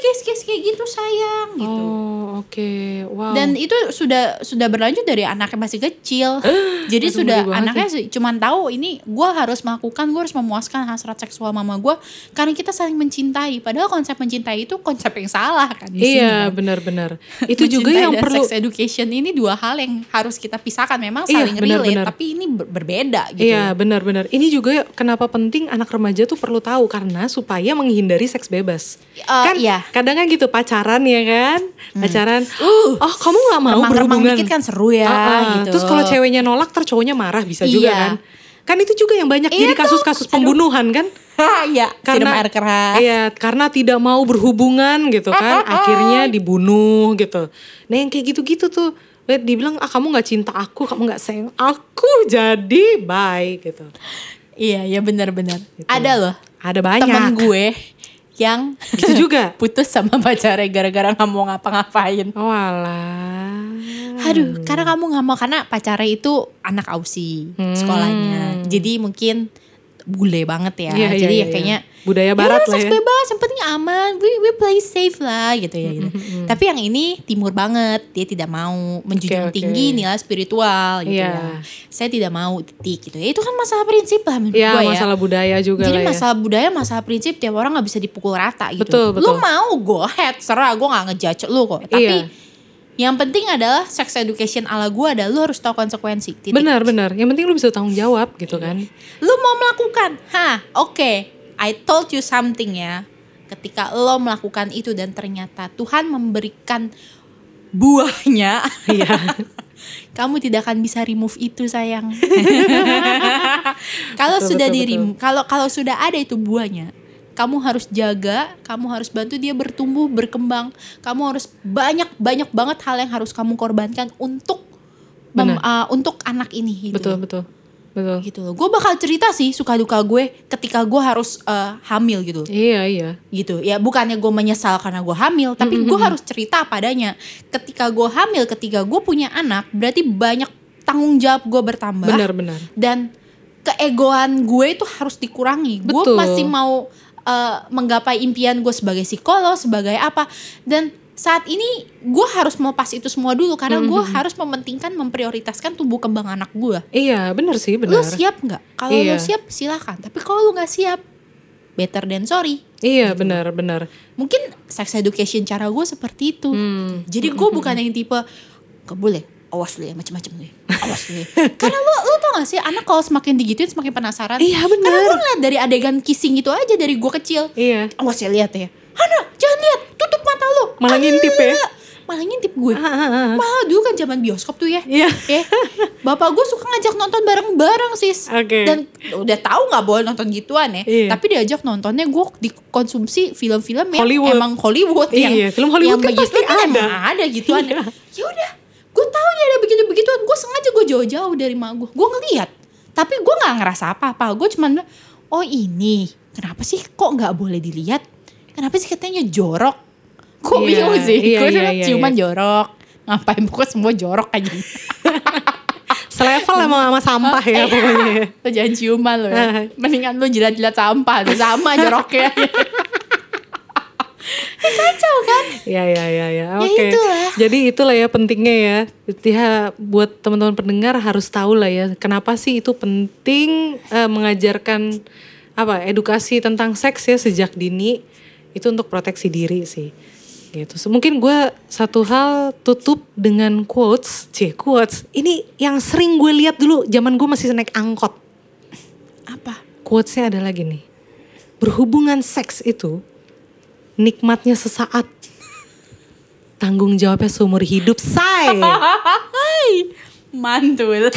Case-case 0.00 0.42
kayak 0.42 0.60
gitu 0.64 0.84
sayang 0.86 1.48
gitu. 1.54 1.82
Oh, 1.84 2.40
oke. 2.40 2.72
Wow. 3.06 3.32
Dan 3.32 3.52
itu 3.52 3.72
sudah 3.90 4.40
sudah 4.40 4.66
berlanjut 4.66 5.04
dari 5.04 5.22
anaknya 5.22 5.60
masih 5.60 5.76
kecil. 5.78 6.40
Jadi 6.92 7.06
Aduh, 7.06 7.18
sudah 7.20 7.38
anaknya 7.52 7.86
sih 7.86 8.04
cuman 8.08 8.36
tahu 8.36 8.72
ini 8.72 8.98
gue 9.00 9.28
harus 9.30 9.60
melakukan, 9.60 10.08
gue 10.08 10.20
harus 10.20 10.32
memuaskan 10.32 10.82
hasrat 10.84 11.20
seksual 11.20 11.52
mama 11.52 11.76
gue 11.76 11.94
karena 12.32 12.50
kita 12.50 12.72
saling 12.72 12.96
mencintai. 12.96 13.60
Padahal 13.60 13.86
konsep 13.86 14.16
mencintai 14.16 14.64
itu 14.64 14.80
konsep 14.80 15.12
yang 15.12 15.28
salah 15.28 15.68
kan 15.68 15.86
di 15.86 16.00
sini 16.00 16.16
Iya, 16.16 16.48
kan. 16.48 16.56
benar-benar. 16.56 17.10
Itu 17.52 17.64
juga 17.66 17.92
yang 17.92 18.10
dan 18.10 18.22
perlu 18.22 18.42
sex 18.42 18.56
education 18.56 19.06
ini 19.06 19.30
dua 19.30 19.54
hal 19.54 19.76
yang 19.76 20.00
harus 20.08 20.34
kita 20.34 20.56
pisahkan. 20.56 20.96
Memang 20.96 21.28
Iya, 21.28 21.44
saling 21.44 21.56
benar, 21.56 21.76
relate 21.76 21.92
benar. 21.92 22.06
tapi 22.08 22.24
ini 22.32 22.44
ber- 22.48 22.70
berbeda 22.70 23.22
gitu. 23.36 23.52
Iya 23.52 23.76
benar-benar. 23.76 24.24
Ini 24.28 24.46
juga 24.48 24.72
kenapa 24.90 25.26
penting 25.26 25.68
anak 25.68 25.86
remaja 25.88 26.24
tuh 26.24 26.34
perlu 26.34 26.58
tahu 26.58 26.86
karena 26.86 27.26
supaya 27.26 27.74
menghindari 27.74 28.24
seks 28.24 28.48
bebas. 28.48 28.96
Eh, 29.14 29.24
kan 29.26 29.54
iya. 29.54 29.84
Kadang 29.90 30.14
kan 30.14 30.26
gitu 30.26 30.46
pacaran 30.46 31.02
ya 31.02 31.22
kan, 31.22 31.60
pacaran. 31.94 32.42
Uh, 32.56 32.96
oh 32.96 33.14
kamu 33.16 33.38
nggak 33.38 33.60
mau 33.60 33.70
remang-remang 33.76 33.90
berhubungan? 34.08 34.34
dikit 34.34 34.48
kan 34.48 34.60
seru 34.60 34.90
ya, 34.90 35.04
Ah, 35.04 35.14
ah. 35.14 35.40
gitu. 35.58 35.74
Terus 35.74 35.84
kalau 35.84 36.02
ceweknya 36.02 36.40
nolak, 36.40 36.70
ter 36.70 36.82
cowoknya 36.84 37.12
marah 37.12 37.42
bisa 37.42 37.62
juga 37.64 37.86
Iya. 37.86 37.96
kan? 37.96 38.12
Kan 38.60 38.76
itu 38.78 38.94
juga 38.94 39.14
yang 39.14 39.26
banyak 39.26 39.50
Iya 39.50 39.58
jadi 39.60 39.74
kasus-kasus 39.74 40.26
pembunuhan 40.26 40.88
kan? 40.90 41.06
Iya, 41.66 41.88
Karena 42.00 42.36
air 42.36 42.48
keras. 42.48 42.94
Iya, 42.96 43.20
karena 43.32 43.66
tidak 43.66 43.96
mau 43.96 44.20
berhubungan 44.22 45.08
gitu 45.08 45.30
kan, 45.30 45.64
akhirnya 45.76 46.28
dibunuh 46.28 47.16
gitu. 47.16 47.48
Nah 47.86 47.96
yang 47.96 48.08
kayak 48.08 48.30
gitu-gitu 48.30 48.68
tuh, 48.68 48.92
lihat 49.24 49.42
dibilang 49.42 49.74
ah 49.76 49.86
kamu 49.86 50.12
nggak 50.12 50.26
cinta 50.26 50.52
aku, 50.52 50.84
kamu 50.84 51.08
nggak 51.08 51.18
sayang 51.18 51.48
aku, 51.54 52.28
jadi 52.28 53.00
bye 53.00 53.56
gitu. 53.58 53.88
Iya, 54.52 54.84
iya 54.84 55.00
benar-benar. 55.00 55.56
Ada 55.86 56.12
loh 56.14 56.34
Ada 56.60 56.78
banyak. 56.78 57.08
temen 57.08 57.24
gue 57.32 57.64
yang 58.40 58.72
Gitu 58.96 59.28
juga. 59.28 59.52
putus 59.60 59.84
sama 59.86 60.16
pacarnya 60.16 60.64
gara-gara 60.66 61.12
nggak 61.12 61.28
mau 61.28 61.44
ngapa-ngapain. 61.44 62.32
Oh 62.32 62.48
alah. 62.48 63.68
Aduh, 64.20 64.64
karena 64.64 64.84
kamu 64.84 65.02
nggak 65.12 65.24
mau 65.24 65.36
karena 65.36 65.64
pacarnya 65.64 66.08
itu 66.08 66.32
anak 66.60 66.88
Aussie 66.88 67.52
Hmm. 67.54 67.76
sekolahnya. 67.76 68.64
Jadi 68.64 68.96
mungkin 68.96 69.52
bule 70.04 70.48
banget 70.48 70.88
ya. 70.88 70.92
Iya, 70.96 71.08
iya, 71.12 71.20
Jadi 71.20 71.34
iya, 71.36 71.44
ya 71.44 71.52
kayaknya 71.52 71.78
budaya 72.02 72.32
barat 72.32 72.62
ya, 72.62 72.70
lah 72.70 72.80
ya. 72.80 72.90
bebas, 72.90 73.24
yang 73.28 73.38
penting 73.38 73.60
aman. 73.62 74.10
We, 74.16 74.30
we 74.38 74.50
play 74.52 74.78
safe 74.78 75.16
lah 75.16 75.52
gitu 75.54 75.74
ya. 75.74 75.90
Gitu. 75.92 76.08
Tapi 76.44 76.62
yang 76.64 76.78
ini 76.78 77.20
timur 77.20 77.50
banget, 77.50 78.08
dia 78.10 78.24
tidak 78.24 78.46
mau 78.46 78.72
menjunjung 79.02 79.46
Oke, 79.46 79.52
oke. 79.52 79.56
tinggi 79.56 79.92
nilai 79.92 80.16
spiritual 80.16 81.02
gitu 81.02 81.16
Iya. 81.16 81.30
ya. 81.30 81.60
Saya 81.86 82.08
tidak 82.08 82.30
mau 82.30 82.56
titik 82.58 83.06
gitu. 83.06 83.16
Ya, 83.16 83.30
itu 83.30 83.38
kan 83.38 83.52
masalah 83.52 83.84
prinsip 83.84 84.20
lah 84.22 84.36
menurut 84.36 84.56
Ya 84.56 84.72
gue 84.72 84.82
ya. 84.82 84.90
masalah 84.90 85.16
budaya 85.16 85.56
juga 85.60 85.84
Jadi 85.84 85.96
lah 85.96 86.02
ya. 86.02 86.08
masalah 86.08 86.34
budaya, 86.34 86.68
masalah 86.68 87.02
prinsip 87.02 87.36
tiap 87.36 87.52
orang 87.52 87.70
nggak 87.72 87.86
bisa 87.86 87.98
dipukul 87.98 88.32
rata 88.32 88.72
gitu. 88.72 88.82
Betul, 88.82 89.06
betul. 89.12 89.24
Lu 89.26 89.36
mau 89.36 89.68
go 89.76 89.98
ahead, 90.02 90.40
serah 90.40 90.72
gue 90.72 90.86
nggak 90.86 91.04
ngejudge 91.12 91.44
lu 91.46 91.64
kok. 91.66 91.84
Tapi 91.86 92.16
Iya. 92.16 92.48
yang 92.98 93.16
penting 93.16 93.48
adalah 93.48 93.84
sex 93.84 94.12
education 94.14 94.64
ala 94.64 94.88
gue 94.88 95.06
adalah 95.06 95.28
lu 95.28 95.40
harus 95.42 95.56
tahu 95.56 95.72
konsekuensi. 95.74 96.36
Titik. 96.38 96.52
Benar 96.52 96.80
benar. 96.82 97.12
Yang 97.12 97.28
penting 97.32 97.44
lu 97.44 97.54
bisa 97.56 97.68
tanggung 97.68 97.92
jawab 97.92 98.36
gitu 98.36 98.56
kan. 98.56 98.76
Lu 99.18 99.32
mau 99.36 99.54
melakukan, 99.56 100.20
hah? 100.30 100.60
Oke, 100.76 101.32
I 101.60 101.76
told 101.84 102.08
you 102.10 102.24
something 102.24 102.74
ya. 102.74 103.04
Ketika 103.46 103.92
lo 103.92 104.16
melakukan 104.16 104.72
itu 104.72 104.96
dan 104.96 105.12
ternyata 105.12 105.68
Tuhan 105.74 106.08
memberikan 106.08 106.88
buahnya, 107.70 108.64
Iya. 108.88 109.36
kamu 110.18 110.40
tidak 110.42 110.66
akan 110.66 110.80
bisa 110.80 111.04
remove 111.04 111.36
itu 111.36 111.66
sayang. 111.66 112.10
kalau 114.20 114.38
sudah 114.40 114.68
betul, 114.68 114.86
di 114.86 114.94
kalau 115.16 115.42
kalau 115.46 115.66
sudah 115.68 115.98
ada 116.00 116.18
itu 116.18 116.36
buahnya, 116.36 116.92
kamu 117.34 117.56
harus 117.62 117.88
jaga, 117.88 118.52
kamu 118.66 118.86
harus 118.92 119.08
bantu 119.08 119.40
dia 119.40 119.54
bertumbuh, 119.56 120.06
berkembang. 120.10 120.74
Kamu 121.00 121.32
harus 121.32 121.48
banyak 121.64 122.08
banyak 122.20 122.48
banget 122.52 122.78
hal 122.84 122.96
yang 123.00 123.10
harus 123.10 123.30
kamu 123.32 123.56
korbankan 123.56 124.12
untuk 124.20 124.66
mem- 125.32 125.56
Benar. 125.56 125.62
uh, 125.64 125.86
untuk 125.94 126.20
anak 126.26 126.50
ini 126.52 126.90
gitu. 126.90 126.96
betul 127.00 127.16
betul. 127.16 127.42
Betul. 127.90 128.18
Gitu 128.22 128.38
loh. 128.38 128.54
Gue 128.54 128.70
bakal 128.70 128.94
cerita 128.96 129.34
sih 129.34 129.50
suka 129.50 129.74
duka 129.74 129.98
gue 130.06 130.30
ketika 130.46 130.86
gue 130.86 131.02
harus 131.02 131.42
uh, 131.42 131.74
hamil 131.90 132.22
gitu 132.22 132.42
Iya 132.46 132.86
iya. 132.86 133.10
gitu 133.34 133.58
ya 133.58 133.82
bukannya 133.82 134.14
gue 134.14 134.32
menyesal 134.32 134.78
karena 134.78 135.02
gue 135.02 135.16
hamil 135.16 135.58
tapi 135.58 135.82
gue 135.82 135.98
harus 135.98 136.22
cerita 136.22 136.62
padanya 136.62 137.18
ketika 137.50 137.90
gue 137.90 138.06
hamil 138.06 138.46
ketika 138.46 138.86
gue 138.86 139.00
punya 139.02 139.26
anak 139.34 139.66
berarti 139.74 140.06
banyak 140.06 140.46
tanggung 140.86 141.18
jawab 141.18 141.42
gue 141.46 141.62
bertambah 141.74 142.06
Benar 142.06 142.30
benar. 142.30 142.58
dan 142.78 143.10
keegoan 143.66 144.46
gue 144.48 144.66
itu 144.78 144.86
harus 144.98 145.18
dikurangi 145.18 145.84
gue 145.84 146.04
masih 146.16 146.46
mau 146.48 146.88
uh, 147.26 147.56
menggapai 147.68 148.22
impian 148.22 148.58
gue 148.62 148.74
sebagai 148.74 149.04
psikolog 149.04 149.54
sebagai 149.58 149.94
apa 149.98 150.26
dan 150.64 150.94
saat 151.20 151.44
ini 151.44 151.68
gue 152.00 152.26
harus 152.32 152.56
melepas 152.56 152.88
itu 152.88 153.04
semua 153.06 153.34
dulu 153.34 153.52
karena 153.54 153.76
gue 153.78 154.02
harus 154.08 154.32
mementingkan 154.34 154.88
memprioritaskan 154.90 155.76
tumbuh 155.76 155.98
kembang 155.98 156.24
anak 156.24 156.48
gue 156.50 156.80
Iya 156.90 157.28
benar 157.30 157.60
sih 157.60 157.76
lu 157.76 157.84
benar. 157.84 158.00
siap 158.00 158.40
nggak 158.40 158.62
kalau 158.74 158.96
lu 158.96 159.04
Iya. 159.04 159.20
siap 159.20 159.44
silahkan 159.46 160.00
tapi 160.00 160.16
kalau 160.18 160.40
lu 160.42 160.56
nggak 160.56 160.64
siap 160.66 161.00
better 161.72 162.04
than 162.04 162.24
sorry 162.24 162.64
Iya 162.80 163.12
benar 163.12 163.52
benar. 163.52 163.84
mungkin 164.14 164.40
sex 164.66 164.94
education 164.94 165.44
cara 165.44 165.68
gue 165.68 165.84
seperti 165.84 166.32
itu 166.32 166.48
Hmm. 166.48 167.04
jadi 167.04 167.28
gue 167.30 167.48
bukan 167.50 167.74
yang 167.74 167.92
tipe 167.92 168.16
gak 168.82 168.96
boleh 168.96 169.20
awas 169.50 169.76
lu 169.76 169.84
ya 169.84 169.92
macam-macam 169.92 170.32
lu 170.32 170.42
ya. 170.42 170.52
awas 170.78 171.02
lu 171.06 171.20
ya. 171.20 171.26
karena 171.60 171.76
lu 171.76 171.94
lu 172.02 172.14
tau 172.18 172.30
gak 172.34 172.48
sih 172.48 172.56
anak 172.56 172.82
kalau 172.82 173.02
semakin 173.02 173.36
digituin 173.36 173.68
semakin 173.68 173.92
penasaran 173.92 174.40
Iya, 174.40 174.64
bener. 174.64 174.88
karena 174.88 174.98
gue 175.04 175.16
ngeliat 175.18 175.40
dari 175.42 175.56
adegan 175.58 175.96
kissing 176.00 176.32
itu 176.34 176.48
aja 176.48 176.74
dari 176.74 176.96
gue 176.96 177.12
kecil 177.12 177.52
Iya. 177.52 177.92
awas 177.96 178.16
ya 178.16 178.28
lihat 178.28 178.54
ya 178.54 178.72
Hana 178.92 179.18
jangan 179.34 179.58
lihat 179.58 179.80
tutup 179.94 180.22
mata 180.22 180.46
lu 180.48 180.64
Malah 180.78 180.98
ngintip 180.98 181.34
ya? 181.34 181.54
malah 182.02 182.26
ngintip 182.26 182.52
gue 182.52 182.74
Ah, 182.74 182.82
ah, 182.82 183.06
ah. 183.06 183.30
Malah 183.34 183.62
dulu 183.64 183.80
kan 183.80 183.94
zaman 183.94 184.18
bioskop 184.18 184.56
tuh 184.56 184.66
ya 184.66 184.82
Iya. 184.82 185.06
Eh, 185.30 185.44
bapak 186.00 186.32
gue 186.32 186.42
suka 186.44 186.66
ngajak 186.66 186.94
nonton 186.94 187.22
bareng-bareng 187.22 187.94
sis 187.94 188.26
Oke. 188.28 188.66
Dan 188.66 188.90
udah 189.12 189.38
tahu 189.38 189.62
nggak 189.68 189.84
boleh 189.84 190.02
nonton 190.02 190.26
gituan 190.28 190.70
ya 190.72 190.82
Iya. 190.82 191.06
Tapi 191.08 191.24
diajak 191.28 191.62
nontonnya 191.62 192.04
gue 192.04 192.24
dikonsumsi 192.40 193.30
film-film 193.32 193.86
yang 193.88 194.00
Hollywood. 194.00 194.34
emang 194.34 194.52
Hollywood 194.54 195.10
yang, 195.12 195.30
Iya, 195.30 195.48
film 195.50 195.70
Hollywood 195.70 195.96
yang 195.96 196.02
kan 196.02 196.10
begitu 196.10 196.26
pasti 196.26 196.40
kan 196.42 196.58
ada. 196.60 196.82
emang 196.82 196.90
ada 197.06 197.24
gituan 197.26 197.62
Iya. 197.64 197.82
Ya 198.12 198.24
udah 198.26 198.50
gue 198.90 199.06
tahu 199.06 199.28
ya 199.30 199.44
ada 199.44 199.58
begitu-begituan 199.60 200.18
Gue 200.20 200.36
sengaja 200.36 200.68
gue 200.72 200.84
jauh-jauh 200.88 201.34
dari 201.36 201.54
mak 201.54 201.72
gue 201.76 201.88
Gue 201.88 202.08
ngeliat 202.10 202.50
Tapi 202.90 203.14
gue 203.16 203.34
nggak 203.36 203.54
ngerasa 203.56 203.94
apa-apa 203.94 204.34
Gue 204.34 204.50
cuman 204.50 204.82
oh 205.28 205.44
ini 205.44 206.10
Kenapa 206.30 206.62
sih 206.62 206.82
kok 206.82 207.10
nggak 207.12 207.32
boleh 207.32 207.58
dilihat 207.58 208.02
Kenapa 208.56 208.74
sih 208.76 208.88
katanya 208.90 209.22
jorok 209.26 209.76
Kok 210.40 210.58
Iya, 210.64 210.66
bingung 210.66 210.96
sih 211.04 211.18
iya, 211.20 211.38
Gue 211.40 211.48
iya, 211.52 211.60
bilang, 211.60 211.76
iya, 211.76 211.84
ciuman 211.86 212.12
iya. 212.12 212.18
jorok 212.24 212.68
Ngapain 213.06 213.44
pokoknya 213.48 213.70
semua 213.70 213.92
jorok 213.92 214.28
aja 214.32 214.52
Selevel 216.20 216.56
emang 216.68 216.80
sama 216.84 217.00
sampah 217.00 217.44
ya 217.48 217.64
pokoknya. 217.64 218.28
Lo 218.44 218.48
jangan 218.52 218.72
ciuman 218.76 219.16
lo 219.24 219.28
ya. 219.32 219.72
Mendingan 219.80 220.20
lo 220.20 220.28
jilat-jilat 220.28 220.76
sampah 220.76 221.24
tuh 221.24 221.32
sama 221.38 221.80
joroknya. 221.80 222.28
Ya, 224.60 224.68
Kacau 224.76 225.16
kan? 225.24 225.44
Ya 225.64 225.82
ya 225.88 226.04
ya 226.06 226.26
ya. 226.28 226.46
Ya 226.54 226.60
Oke. 226.60 226.92
itulah. 226.92 227.28
Jadi 227.34 227.58
itulah 227.72 227.94
ya 227.96 228.06
pentingnya 228.06 228.54
ya. 228.54 228.78
Ya 229.24 229.48
buat 229.80 230.20
teman-teman 230.20 230.52
pendengar 230.52 230.94
harus 231.00 231.32
tahu 231.32 231.56
lah 231.56 231.72
ya 231.72 231.96
kenapa 231.96 232.36
sih 232.36 232.60
itu 232.60 232.76
penting 232.76 233.80
eh, 233.88 234.08
mengajarkan 234.12 235.00
apa 235.56 235.82
edukasi 235.88 236.38
tentang 236.44 236.76
seks 236.76 237.08
ya 237.08 237.16
sejak 237.16 237.56
dini 237.56 238.04
itu 238.54 238.66
untuk 238.70 238.90
proteksi 238.90 239.30
diri 239.30 239.62
sih. 239.66 239.90
Gitu. 240.50 240.74
So, 240.74 240.90
mungkin 240.90 241.22
gue 241.22 241.54
satu 241.70 242.02
hal 242.02 242.50
tutup 242.66 243.06
dengan 243.14 243.62
quotes, 243.62 244.26
cie 244.34 244.50
quotes. 244.50 245.06
Ini 245.14 245.46
yang 245.62 245.78
sering 245.78 246.18
gue 246.18 246.34
lihat 246.34 246.58
dulu 246.58 246.82
zaman 246.90 247.14
gue 247.14 247.28
masih 247.30 247.54
naik 247.54 247.70
angkot. 247.70 248.10
Apa? 249.30 249.62
Quotesnya 249.86 250.26
ada 250.26 250.42
lagi 250.42 250.66
nih. 250.66 250.82
Berhubungan 251.62 252.18
seks 252.18 252.66
itu 252.66 252.98
nikmatnya 253.94 254.58
sesaat. 254.58 255.06
Tanggung 256.58 256.98
jawabnya 256.98 257.30
seumur 257.30 257.62
hidup, 257.62 257.96
say. 258.02 258.58
Mantul. 260.34 261.14